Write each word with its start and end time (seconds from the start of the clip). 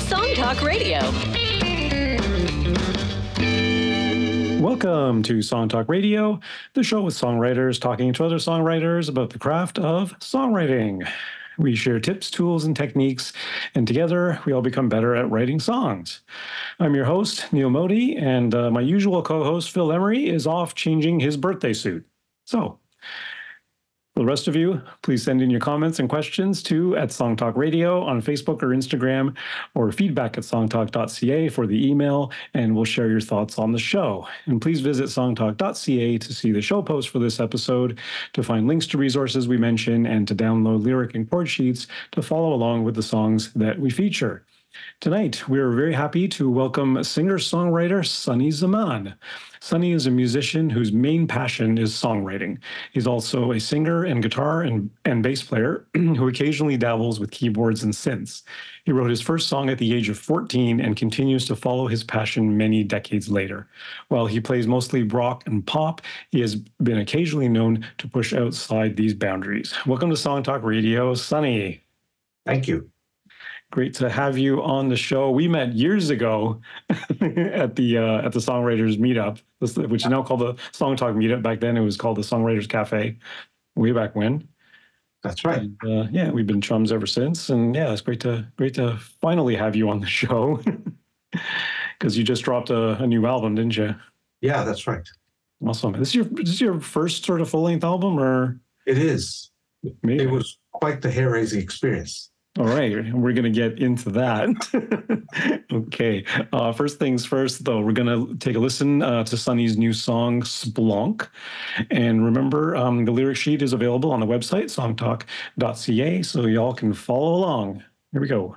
Song 0.00 0.34
Talk 0.34 0.62
Radio. 0.62 1.00
Welcome 4.60 5.22
to 5.22 5.42
Song 5.42 5.68
Talk 5.68 5.88
Radio, 5.88 6.40
the 6.74 6.82
show 6.82 7.02
with 7.02 7.14
songwriters 7.14 7.80
talking 7.80 8.12
to 8.14 8.24
other 8.24 8.36
songwriters 8.36 9.08
about 9.08 9.30
the 9.30 9.38
craft 9.38 9.78
of 9.78 10.18
songwriting. 10.18 11.08
We 11.58 11.76
share 11.76 12.00
tips, 12.00 12.30
tools, 12.30 12.64
and 12.64 12.74
techniques, 12.74 13.32
and 13.74 13.86
together 13.86 14.40
we 14.44 14.52
all 14.52 14.62
become 14.62 14.88
better 14.88 15.14
at 15.14 15.30
writing 15.30 15.60
songs. 15.60 16.22
I'm 16.80 16.94
your 16.94 17.04
host, 17.04 17.52
Neil 17.52 17.70
Modi, 17.70 18.16
and 18.16 18.54
uh, 18.54 18.70
my 18.70 18.80
usual 18.80 19.22
co 19.22 19.44
host, 19.44 19.70
Phil 19.70 19.92
Emery, 19.92 20.28
is 20.28 20.46
off 20.46 20.74
changing 20.74 21.20
his 21.20 21.36
birthday 21.36 21.72
suit. 21.72 22.04
So, 22.44 22.78
the 24.16 24.24
rest 24.24 24.46
of 24.46 24.54
you, 24.54 24.80
please 25.02 25.24
send 25.24 25.42
in 25.42 25.50
your 25.50 25.60
comments 25.60 25.98
and 25.98 26.08
questions 26.08 26.62
to 26.62 26.96
at 26.96 27.10
Song 27.10 27.34
Talk 27.34 27.56
Radio 27.56 28.00
on 28.02 28.22
Facebook 28.22 28.62
or 28.62 28.68
Instagram, 28.68 29.34
or 29.74 29.90
feedback 29.90 30.38
at 30.38 30.44
songtalk.ca 30.44 31.48
for 31.48 31.66
the 31.66 31.88
email, 31.88 32.30
and 32.54 32.76
we'll 32.76 32.84
share 32.84 33.10
your 33.10 33.20
thoughts 33.20 33.58
on 33.58 33.72
the 33.72 33.78
show. 33.78 34.26
And 34.46 34.62
please 34.62 34.80
visit 34.80 35.06
songtalk.ca 35.06 36.18
to 36.18 36.34
see 36.34 36.52
the 36.52 36.62
show 36.62 36.80
post 36.80 37.08
for 37.08 37.18
this 37.18 37.40
episode, 37.40 37.98
to 38.34 38.42
find 38.44 38.68
links 38.68 38.86
to 38.88 38.98
resources 38.98 39.48
we 39.48 39.56
mention, 39.56 40.06
and 40.06 40.28
to 40.28 40.34
download 40.34 40.84
lyric 40.84 41.16
and 41.16 41.28
chord 41.28 41.48
sheets 41.48 41.88
to 42.12 42.22
follow 42.22 42.54
along 42.54 42.84
with 42.84 42.94
the 42.94 43.02
songs 43.02 43.52
that 43.54 43.80
we 43.80 43.90
feature. 43.90 44.44
Tonight, 45.00 45.46
we 45.48 45.58
are 45.58 45.70
very 45.70 45.92
happy 45.92 46.26
to 46.28 46.50
welcome 46.50 47.04
singer 47.04 47.36
songwriter 47.36 48.06
Sunny 48.06 48.50
Zaman. 48.50 49.14
Sunny 49.60 49.92
is 49.92 50.06
a 50.06 50.10
musician 50.10 50.70
whose 50.70 50.92
main 50.92 51.26
passion 51.26 51.76
is 51.76 51.92
songwriting. 51.92 52.58
He's 52.92 53.06
also 53.06 53.52
a 53.52 53.60
singer 53.60 54.04
and 54.04 54.22
guitar 54.22 54.62
and, 54.62 54.88
and 55.04 55.22
bass 55.22 55.42
player 55.42 55.86
who 55.94 56.28
occasionally 56.28 56.78
dabbles 56.78 57.20
with 57.20 57.30
keyboards 57.30 57.82
and 57.82 57.92
synths. 57.92 58.44
He 58.84 58.92
wrote 58.92 59.10
his 59.10 59.20
first 59.20 59.48
song 59.48 59.68
at 59.68 59.76
the 59.76 59.94
age 59.94 60.08
of 60.08 60.18
14 60.18 60.80
and 60.80 60.96
continues 60.96 61.44
to 61.46 61.56
follow 61.56 61.86
his 61.86 62.02
passion 62.02 62.56
many 62.56 62.82
decades 62.82 63.28
later. 63.28 63.68
While 64.08 64.26
he 64.26 64.40
plays 64.40 64.66
mostly 64.66 65.02
rock 65.02 65.42
and 65.46 65.66
pop, 65.66 66.00
he 66.30 66.40
has 66.40 66.56
been 66.56 66.98
occasionally 66.98 67.48
known 67.48 67.86
to 67.98 68.08
push 68.08 68.32
outside 68.32 68.96
these 68.96 69.12
boundaries. 69.12 69.74
Welcome 69.86 70.08
to 70.10 70.16
Song 70.16 70.42
Talk 70.42 70.62
Radio, 70.62 71.14
Sunny. 71.14 71.84
Thank 72.46 72.68
you. 72.68 72.90
Great 73.72 73.94
to 73.94 74.08
have 74.08 74.38
you 74.38 74.62
on 74.62 74.88
the 74.88 74.96
show. 74.96 75.30
We 75.30 75.48
met 75.48 75.72
years 75.72 76.10
ago 76.10 76.60
at 76.90 77.74
the 77.74 77.98
uh, 77.98 78.24
at 78.24 78.32
the 78.32 78.38
Songwriters 78.38 78.98
Meetup, 78.98 79.40
which 79.90 80.04
is 80.04 80.08
now 80.08 80.22
called 80.22 80.40
the 80.40 80.56
Song 80.72 80.96
Talk 80.96 81.14
Meetup. 81.14 81.42
Back 81.42 81.60
then, 81.60 81.76
it 81.76 81.80
was 81.80 81.96
called 81.96 82.16
the 82.16 82.22
Songwriters 82.22 82.68
Cafe. 82.68 83.18
Way 83.76 83.90
back 83.90 84.14
when. 84.14 84.46
That's 85.24 85.44
right. 85.44 85.62
And, 85.62 85.78
uh, 85.84 86.06
yeah, 86.12 86.30
we've 86.30 86.46
been 86.46 86.60
chums 86.60 86.92
ever 86.92 87.06
since, 87.06 87.48
and 87.48 87.74
yeah, 87.74 87.90
it's 87.90 88.02
great 88.02 88.20
to 88.20 88.46
great 88.56 88.74
to 88.74 88.98
finally 89.20 89.56
have 89.56 89.74
you 89.74 89.88
on 89.88 89.98
the 89.98 90.06
show 90.20 90.60
because 91.98 92.16
you 92.16 92.22
just 92.22 92.44
dropped 92.44 92.70
a, 92.70 93.02
a, 93.02 93.06
new 93.06 93.26
album, 93.26 93.54
didn't 93.54 93.76
you? 93.76 93.94
Yeah, 94.42 94.62
that's 94.64 94.86
right. 94.86 95.08
Awesome. 95.66 95.92
This 95.92 96.08
is 96.08 96.14
your 96.14 96.24
this 96.26 96.50
is 96.50 96.60
your 96.60 96.78
first 96.78 97.24
sort 97.24 97.40
of 97.40 97.48
full 97.48 97.62
length 97.62 97.84
album, 97.84 98.20
or 98.20 98.60
it 98.86 98.98
is. 98.98 99.50
It 100.02 100.30
was 100.30 100.58
quite 100.72 101.00
the 101.00 101.10
hair 101.10 101.30
raising 101.30 101.60
experience. 101.60 102.30
All 102.56 102.66
right, 102.66 103.12
we're 103.12 103.32
going 103.32 103.42
to 103.42 103.50
get 103.50 103.80
into 103.80 104.10
that. 104.10 105.66
okay, 105.72 106.24
uh, 106.52 106.72
first 106.72 107.00
things 107.00 107.24
first, 107.26 107.64
though, 107.64 107.80
we're 107.80 107.90
going 107.90 108.06
to 108.06 108.36
take 108.36 108.54
a 108.54 108.60
listen 108.60 109.02
uh, 109.02 109.24
to 109.24 109.36
Sunny's 109.36 109.76
new 109.76 109.92
song, 109.92 110.40
Splonk. 110.42 111.28
And 111.90 112.24
remember, 112.24 112.76
um, 112.76 113.04
the 113.04 113.10
lyric 113.10 113.36
sheet 113.38 113.60
is 113.60 113.72
available 113.72 114.12
on 114.12 114.20
the 114.20 114.26
website, 114.26 114.66
songtalk.ca, 114.66 116.22
so 116.22 116.46
y'all 116.46 116.74
can 116.74 116.94
follow 116.94 117.34
along. 117.34 117.82
Here 118.12 118.20
we 118.20 118.28
go. 118.28 118.56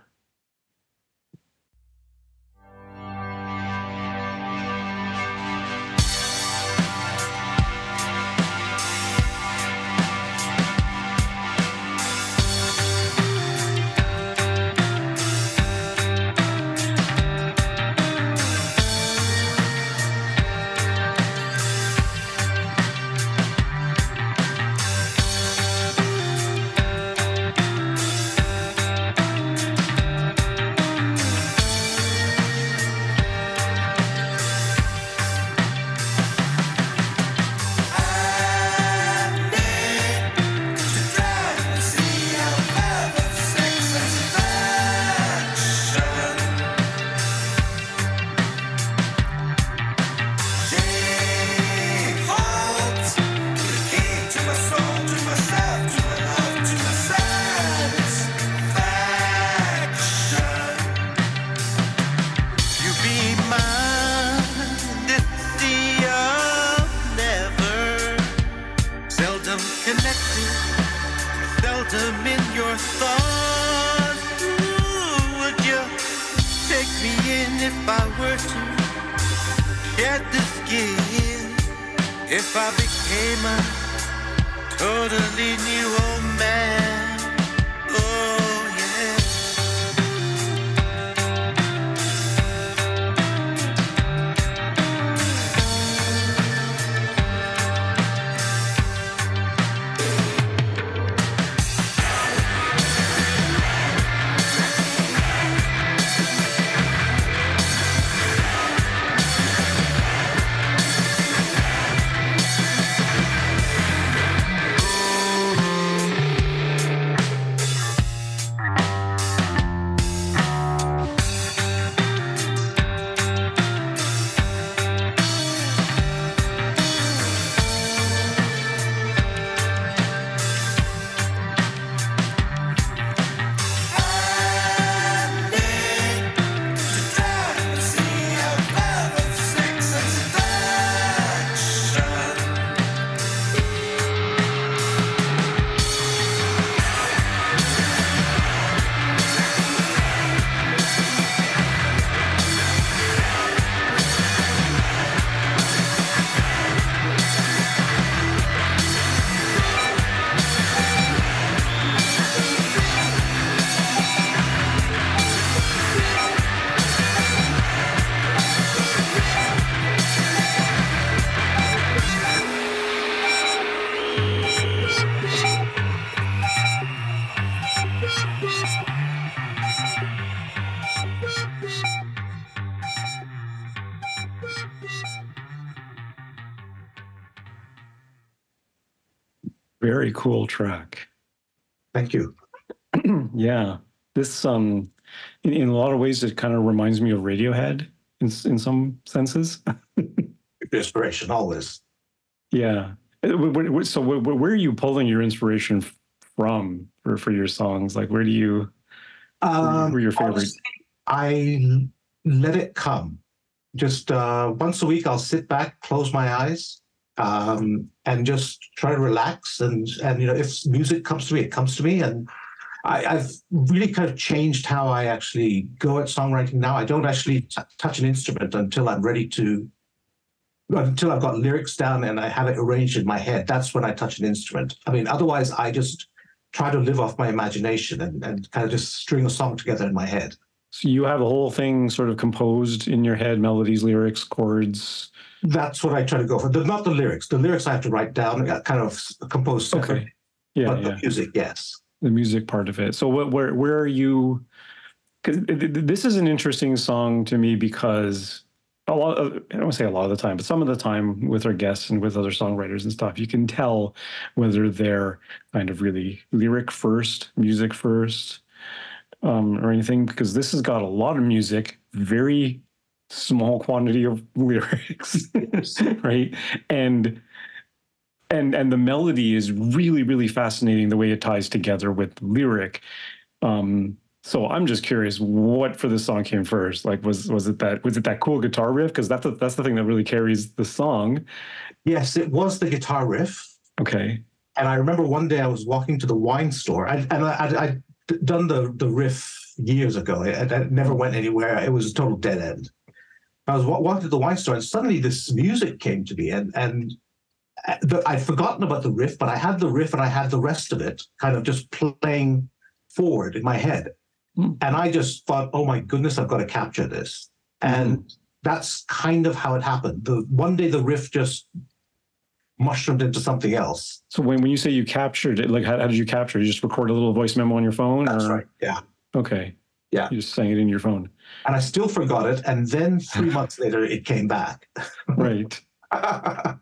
connected, 69.88 70.52
felt 71.64 71.90
them 71.90 72.28
in 72.28 72.44
your 72.54 72.76
thoughts. 73.00 74.44
Ooh, 74.44 75.40
would 75.40 75.60
you 75.64 75.80
take 76.68 76.92
me 77.04 77.14
in 77.40 77.52
if 77.70 77.78
I 77.88 78.04
were 78.20 78.36
to 78.36 78.60
shed 79.96 80.22
the 80.34 80.42
skin? 80.56 81.56
If 82.28 82.52
I 82.58 82.70
became 82.84 83.44
a 83.56 83.60
totally 84.78 85.56
new 85.70 85.88
old 86.04 86.24
man. 86.38 87.07
Cool 190.18 190.48
track. 190.48 191.08
Thank 191.94 192.12
you. 192.14 192.36
yeah. 193.36 193.78
This 194.16 194.44
um 194.44 194.92
in, 195.44 195.54
in 195.54 195.70
a 195.70 195.76
lot 195.76 195.94
of 195.94 196.00
ways 196.00 196.24
it 196.24 196.36
kind 196.36 196.54
of 196.54 196.64
reminds 196.64 197.00
me 197.00 197.12
of 197.12 197.22
Radiohead 197.22 197.88
in 198.20 198.32
in 198.46 198.58
some 198.58 199.00
senses. 199.06 199.64
Inspiration 200.74 201.32
always. 201.32 201.82
Yeah. 202.52 202.94
Uh, 203.24 203.84
so 203.84 204.02
where 204.02 204.52
are 204.52 204.56
you 204.56 204.74
pulling 204.74 205.08
your 205.08 205.22
inspiration 205.22 205.84
from 206.36 206.88
for, 207.04 207.18
for 207.18 207.32
your 207.32 207.48
songs? 207.48 207.96
Like 207.96 208.10
where 208.10 208.24
do 208.24 208.32
you 208.32 208.72
um, 209.44 209.92
where 209.92 210.02
your 210.02 210.12
favorite? 210.12 210.50
I 211.06 211.88
let 212.26 212.56
it 212.56 212.74
come. 212.74 213.20
Just 213.76 214.12
uh, 214.12 214.54
once 214.58 214.82
a 214.82 214.88
week, 214.88 215.06
I'll 215.06 215.20
sit 215.20 215.48
back, 215.48 215.80
close 215.82 216.12
my 216.12 216.34
eyes, 216.34 216.82
um, 217.18 217.90
and 218.06 218.26
just 218.26 218.62
try 218.78 218.92
to 218.92 219.00
relax. 219.00 219.60
And 219.60 219.88
and 220.04 220.22
you 220.22 220.28
know, 220.28 220.36
if 220.36 220.66
music 220.66 221.04
comes 221.04 221.28
to 221.28 221.34
me, 221.34 221.42
it 221.42 221.52
comes 221.52 221.76
to 221.78 221.84
me. 221.84 222.02
And 222.02 222.30
I, 222.86 223.02
have 223.02 223.32
really 223.52 223.90
kind 223.90 224.10
of 224.10 224.18
changed 224.18 224.66
how 224.66 224.88
I 224.88 225.06
actually 225.06 225.64
go 225.80 226.00
at 226.00 226.06
songwriting 226.06 226.54
now. 226.54 226.76
I 226.76 226.86
don't 226.86 227.06
actually 227.06 227.42
t- 227.42 227.62
touch 227.78 228.00
an 228.00 228.06
instrument 228.06 228.56
until 228.56 228.88
I'm 228.88 229.02
ready 229.02 229.28
to, 229.30 229.70
until 230.70 231.12
I've 231.12 231.22
got 231.22 231.38
lyrics 231.38 231.76
down 231.76 232.04
and 232.06 232.20
I 232.20 232.30
have 232.30 232.48
it 232.48 232.58
arranged 232.58 232.98
in 232.98 233.06
my 233.06 233.18
head. 233.18 233.48
That's 233.48 233.74
when 233.74 233.84
I 233.84 233.92
touch 233.92 234.20
an 234.20 234.26
instrument. 234.26 234.76
I 234.86 234.92
mean, 234.92 235.08
otherwise, 235.08 235.52
I 235.52 235.72
just 235.72 236.08
try 236.54 236.72
to 236.72 236.80
live 236.80 237.00
off 237.00 237.18
my 237.18 237.28
imagination 237.28 238.02
and, 238.02 238.24
and 238.24 238.50
kind 238.52 238.64
of 238.64 238.72
just 238.72 238.96
string 238.96 239.26
a 239.26 239.30
song 239.30 239.58
together 239.58 239.86
in 239.86 239.94
my 239.94 240.06
head. 240.06 240.36
So 240.72 240.90
you 240.90 241.04
have 241.06 241.22
a 241.22 241.26
whole 241.26 241.50
thing 241.50 241.90
sort 241.90 242.10
of 242.10 242.18
composed 242.18 242.88
in 242.88 243.04
your 243.04 243.16
head, 243.16 243.40
melodies, 243.40 243.84
lyrics, 243.84 244.24
chords. 244.24 245.12
That's 245.44 245.84
what 245.84 245.94
I 245.94 246.04
try 246.04 246.20
to 246.20 246.26
go 246.26 246.40
for. 246.40 246.50
The, 246.50 246.64
not 246.64 246.84
the 246.84 246.92
lyrics. 246.92 247.28
The 247.28 247.38
lyrics 247.38 247.68
I 247.68 247.72
have 247.74 247.82
to 247.82 247.90
write 247.90 248.14
down, 248.14 248.50
uh, 248.50 248.62
kind 248.62 248.82
of 248.82 249.02
compose 249.30 249.70
separate. 249.70 250.04
Okay. 250.04 250.14
Yeah, 250.56 250.68
but 250.68 250.82
yeah. 250.82 250.90
the 250.90 250.96
music, 251.02 251.30
yes. 251.34 251.80
The 252.02 252.10
music 252.10 252.48
part 252.48 252.70
of 252.70 252.80
it. 252.80 252.96
So 252.96 253.08
what, 253.08 253.32
where 253.32 253.54
where 253.54 253.78
are 253.80 253.88
you? 253.88 254.44
Because 255.24 255.44
this 255.48 256.06
is 256.06 256.16
an 256.18 256.28
interesting 256.28 256.76
song 256.76 257.26
to 257.26 257.38
me 257.38 257.56
because 257.56 258.44
a 258.88 258.96
lot. 258.96 259.18
Of, 259.18 259.34
I 259.34 259.56
don't 259.56 259.62
want 259.62 259.74
to 259.74 259.78
say 259.78 259.86
a 259.86 259.92
lot 259.92 260.06
of 260.06 260.10
the 260.10 260.18
time, 260.18 260.38
but 260.38 260.46
some 260.46 260.62
of 260.62 260.68
the 260.68 260.76
time 260.76 261.28
with 261.28 261.46
our 261.46 261.54
guests 261.54 261.90
and 261.90 262.02
with 262.02 262.18
other 262.18 262.32
songwriters 262.32 262.84
and 262.84 262.92
stuff, 262.92 263.20
you 263.20 263.28
can 263.28 263.48
tell 263.48 263.96
whether 264.36 264.70
they're 264.70 265.20
kind 265.54 265.70
of 265.70 265.82
really 265.82 266.22
lyric 266.32 266.72
first, 266.72 267.32
music 267.36 267.74
first, 267.74 268.40
um, 269.24 269.64
or 269.64 269.72
anything 269.72 270.06
because 270.06 270.34
this 270.34 270.52
has 270.52 270.62
got 270.62 270.82
a 270.82 270.88
lot 270.88 271.18
of 271.18 271.24
music, 271.24 271.80
very 271.94 272.62
small 273.10 273.60
quantity 273.60 274.06
of 274.06 274.24
lyrics, 274.36 275.28
right? 276.04 276.34
And 276.70 277.22
and 278.30 278.54
and 278.54 278.72
the 278.72 278.78
melody 278.78 279.36
is 279.36 279.52
really 279.52 280.04
really 280.04 280.28
fascinating 280.28 280.90
the 280.90 280.98
way 280.98 281.12
it 281.12 281.22
ties 281.22 281.50
together 281.50 281.92
with 281.92 282.14
lyric. 282.22 282.82
Um, 283.42 283.98
so 284.28 284.46
I'm 284.48 284.66
just 284.66 284.84
curious, 284.84 285.22
what 285.22 285.78
for 285.78 285.88
this 285.88 286.04
song 286.04 286.26
came 286.26 286.44
first? 286.44 286.84
Like, 286.84 287.02
was 287.04 287.32
was 287.32 287.48
it 287.48 287.60
that 287.60 287.82
was 287.86 287.96
it 287.96 288.04
that 288.04 288.20
cool 288.20 288.42
guitar 288.42 288.74
riff? 288.74 288.92
Because 288.92 289.08
that's 289.08 289.24
the, 289.24 289.32
that's 289.32 289.56
the 289.56 289.64
thing 289.64 289.76
that 289.76 289.86
really 289.86 290.04
carries 290.04 290.52
the 290.52 290.66
song. 290.66 291.24
Yes, 291.86 292.18
it 292.18 292.30
was 292.30 292.60
the 292.60 292.70
guitar 292.70 293.08
riff. 293.08 293.48
Okay. 293.80 294.22
And 294.58 294.68
I 294.68 294.76
remember 294.76 295.04
one 295.04 295.30
day 295.30 295.40
I 295.40 295.48
was 295.48 295.66
walking 295.66 295.98
to 296.00 296.06
the 296.06 296.16
wine 296.16 296.52
store, 296.52 296.88
and 296.88 297.14
I, 297.14 297.32
I, 297.32 297.64
I 297.64 297.78
done 298.24 298.48
the 298.48 298.74
the 298.76 298.90
riff 298.90 299.54
years 299.58 299.96
ago. 299.96 300.24
It, 300.24 300.52
it, 300.52 300.72
never 300.72 300.94
went 300.94 301.16
anywhere. 301.16 301.58
It 301.64 301.72
was 301.72 301.92
a 301.92 301.94
total 301.94 302.18
dead 302.18 302.40
end. 302.40 302.70
I 303.48 303.56
was 303.56 303.66
walking 303.66 304.02
to 304.02 304.10
the 304.10 304.18
wine 304.18 304.38
store, 304.38 304.56
and 304.56 304.64
suddenly 304.64 305.00
this 305.00 305.32
music 305.32 305.80
came 305.80 306.04
to 306.06 306.16
me, 306.16 306.32
and 306.32 306.52
and 306.56 306.94
uh, 307.68 307.78
the, 307.82 308.04
I'd 308.06 308.22
forgotten 308.22 308.64
about 308.64 308.84
the 308.84 308.92
riff, 308.92 309.18
but 309.18 309.30
I 309.30 309.38
had 309.38 309.60
the 309.60 309.70
riff 309.70 309.94
and 309.94 310.02
I 310.02 310.08
had 310.08 310.32
the 310.32 310.40
rest 310.40 310.74
of 310.74 310.82
it 310.82 311.02
kind 311.20 311.36
of 311.36 311.44
just 311.44 311.72
playing 311.72 312.50
forward 312.90 313.36
in 313.36 313.44
my 313.44 313.58
head, 313.58 313.92
mm. 314.38 314.58
and 314.62 314.76
I 314.76 314.92
just 314.92 315.26
thought, 315.26 315.50
oh 315.54 315.66
my 315.66 315.80
goodness, 315.80 316.18
I've 316.18 316.28
got 316.28 316.38
to 316.38 316.46
capture 316.46 316.88
this, 316.88 317.30
and 317.62 318.00
mm. 318.00 318.14
that's 318.44 318.84
kind 318.86 319.28
of 319.28 319.36
how 319.36 319.56
it 319.56 319.64
happened. 319.64 320.06
The 320.06 320.26
one 320.30 320.56
day 320.56 320.70
the 320.70 320.84
riff 320.84 321.12
just 321.12 321.48
mushroomed 322.60 323.02
into 323.02 323.20
something 323.20 323.54
else. 323.54 324.04
So 324.10 324.22
when, 324.22 324.42
when 324.42 324.52
you 324.52 324.58
say 324.58 324.72
you 324.72 324.84
captured 324.84 325.40
it, 325.40 325.50
like 325.50 325.64
how, 325.64 325.78
how 325.78 325.88
did 325.88 325.98
you 325.98 326.06
capture 326.06 326.40
it? 326.40 326.42
You 326.42 326.48
just 326.48 326.64
record 326.64 326.90
a 326.90 326.94
little 326.94 327.14
voice 327.14 327.36
memo 327.36 327.56
on 327.56 327.64
your 327.64 327.72
phone? 327.72 328.06
That's 328.06 328.26
or? 328.26 328.36
right. 328.36 328.46
Yeah. 328.62 328.80
Okay. 329.16 329.56
Yeah. 329.92 330.10
You 330.12 330.18
just 330.18 330.34
sang 330.34 330.52
it 330.52 330.58
in 330.58 330.68
your 330.68 330.80
phone. 330.80 331.10
And 331.46 331.56
I 331.56 331.60
still 331.60 331.88
forgot 331.88 332.28
it. 332.28 332.42
And 332.46 332.68
then 332.68 333.00
three 333.00 333.30
months 333.30 333.60
later, 333.60 333.84
it 333.84 334.06
came 334.06 334.28
back. 334.28 334.68
right. 335.08 335.60
and 335.92 336.60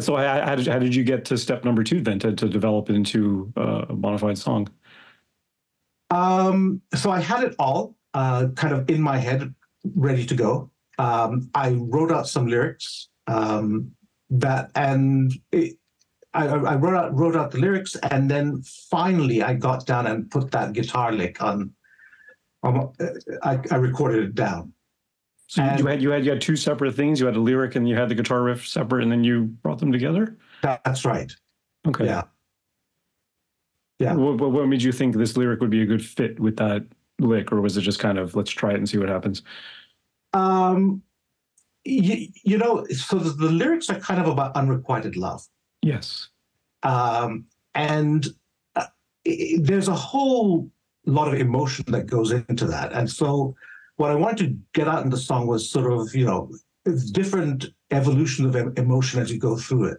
so 0.00 0.16
how, 0.16 0.40
how, 0.44 0.54
did, 0.54 0.66
how 0.66 0.78
did 0.78 0.94
you 0.94 1.04
get 1.04 1.24
to 1.26 1.38
step 1.38 1.64
number 1.64 1.84
two 1.84 2.00
then 2.00 2.18
to, 2.20 2.34
to 2.34 2.48
develop 2.48 2.90
it 2.90 2.96
into 2.96 3.52
uh, 3.56 3.86
a 3.88 3.94
bona 3.94 4.18
fide 4.18 4.38
song? 4.38 4.68
Um, 6.10 6.80
so 6.94 7.10
I 7.10 7.20
had 7.20 7.44
it 7.44 7.54
all 7.58 7.94
uh, 8.14 8.48
kind 8.56 8.74
of 8.74 8.88
in 8.88 9.02
my 9.02 9.18
head, 9.18 9.54
ready 9.94 10.24
to 10.26 10.34
go. 10.34 10.70
Um, 10.98 11.50
I 11.54 11.72
wrote 11.72 12.10
out 12.10 12.26
some 12.26 12.46
lyrics. 12.46 13.08
Um, 13.26 13.92
that 14.30 14.70
and 14.74 15.32
it, 15.52 15.76
I, 16.34 16.46
I, 16.46 16.74
wrote 16.76 16.94
out 16.94 17.16
wrote 17.16 17.36
out 17.36 17.50
the 17.50 17.58
lyrics 17.58 17.96
and 17.96 18.30
then 18.30 18.62
finally 18.90 19.42
I 19.42 19.54
got 19.54 19.86
down 19.86 20.06
and 20.06 20.30
put 20.30 20.50
that 20.50 20.72
guitar 20.72 21.12
lick 21.12 21.42
on. 21.42 21.72
on 22.62 22.92
I, 23.42 23.58
I 23.70 23.76
recorded 23.76 24.24
it 24.24 24.34
down. 24.34 24.72
So 25.48 25.62
and 25.62 25.80
you 25.80 25.86
had 25.86 26.02
you 26.02 26.10
had 26.10 26.24
you 26.26 26.30
had 26.30 26.42
two 26.42 26.56
separate 26.56 26.94
things. 26.94 27.20
You 27.20 27.26
had 27.26 27.36
a 27.36 27.40
lyric 27.40 27.74
and 27.74 27.88
you 27.88 27.96
had 27.96 28.10
the 28.10 28.14
guitar 28.14 28.42
riff 28.42 28.68
separate, 28.68 29.02
and 29.02 29.10
then 29.10 29.24
you 29.24 29.44
brought 29.44 29.78
them 29.78 29.90
together. 29.90 30.36
That's 30.62 31.06
right. 31.06 31.32
Okay. 31.86 32.04
Yeah. 32.04 32.24
Yeah. 33.98 34.14
What, 34.14 34.38
what 34.38 34.68
made 34.68 34.82
you 34.82 34.92
think 34.92 35.16
this 35.16 35.38
lyric 35.38 35.60
would 35.60 35.70
be 35.70 35.80
a 35.80 35.86
good 35.86 36.04
fit 36.04 36.38
with 36.38 36.56
that 36.58 36.84
lick, 37.18 37.50
or 37.50 37.62
was 37.62 37.78
it 37.78 37.80
just 37.80 37.98
kind 37.98 38.18
of 38.18 38.36
let's 38.36 38.50
try 38.50 38.72
it 38.72 38.76
and 38.76 38.86
see 38.86 38.98
what 38.98 39.08
happens? 39.08 39.42
Um, 40.34 41.02
you, 41.88 42.28
you 42.44 42.58
know, 42.58 42.84
so 42.86 43.18
the, 43.18 43.30
the, 43.30 43.50
lyrics 43.50 43.88
are 43.88 43.98
kind 43.98 44.20
of 44.20 44.28
about 44.28 44.54
unrequited 44.54 45.16
love. 45.16 45.42
Yes. 45.82 46.28
Um, 46.82 47.46
and 47.74 48.26
uh, 48.76 48.86
it, 49.24 49.64
there's 49.64 49.88
a 49.88 49.94
whole 49.94 50.70
lot 51.06 51.28
of 51.28 51.40
emotion 51.40 51.84
that 51.88 52.06
goes 52.06 52.32
into 52.32 52.66
that. 52.66 52.92
And 52.92 53.10
so 53.10 53.54
what 53.96 54.10
I 54.10 54.14
wanted 54.14 54.38
to 54.38 54.56
get 54.74 54.88
out 54.88 55.02
in 55.02 55.10
the 55.10 55.16
song 55.16 55.46
was 55.46 55.70
sort 55.70 55.90
of, 55.90 56.14
you 56.14 56.26
know, 56.26 56.50
different 57.12 57.66
evolution 57.90 58.46
of 58.46 58.78
emotion 58.78 59.20
as 59.20 59.32
you 59.32 59.38
go 59.38 59.56
through 59.56 59.84
it. 59.84 59.98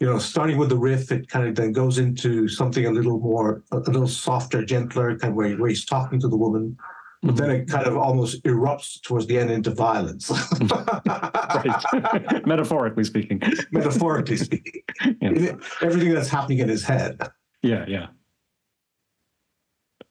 You 0.00 0.06
know, 0.06 0.18
starting 0.18 0.58
with 0.58 0.68
the 0.68 0.78
riff, 0.78 1.10
it 1.10 1.28
kind 1.28 1.48
of 1.48 1.56
then 1.56 1.72
goes 1.72 1.98
into 1.98 2.46
something 2.48 2.86
a 2.86 2.90
little 2.90 3.18
more, 3.18 3.64
a 3.72 3.78
little 3.78 4.06
softer, 4.06 4.64
gentler, 4.64 5.18
kind 5.18 5.32
of 5.32 5.36
where, 5.36 5.56
where 5.56 5.68
he's 5.68 5.84
talking 5.84 6.20
to 6.20 6.28
the 6.28 6.36
woman 6.36 6.78
but 7.22 7.36
then 7.36 7.50
it 7.50 7.66
mm-hmm. 7.66 7.76
kind 7.76 7.86
of 7.86 7.96
almost 7.96 8.42
erupts 8.44 9.00
towards 9.02 9.26
the 9.26 9.38
end 9.38 9.50
into 9.50 9.70
violence. 9.70 10.30
Right. 10.60 12.46
Metaphorically 12.46 13.04
speaking. 13.04 13.42
Metaphorically 13.72 14.36
speaking. 14.36 14.82
Yes. 15.20 15.56
Everything 15.80 16.12
that's 16.12 16.28
happening 16.28 16.58
in 16.58 16.68
his 16.68 16.82
head. 16.82 17.20
Yeah, 17.62 17.84
yeah. 17.86 18.08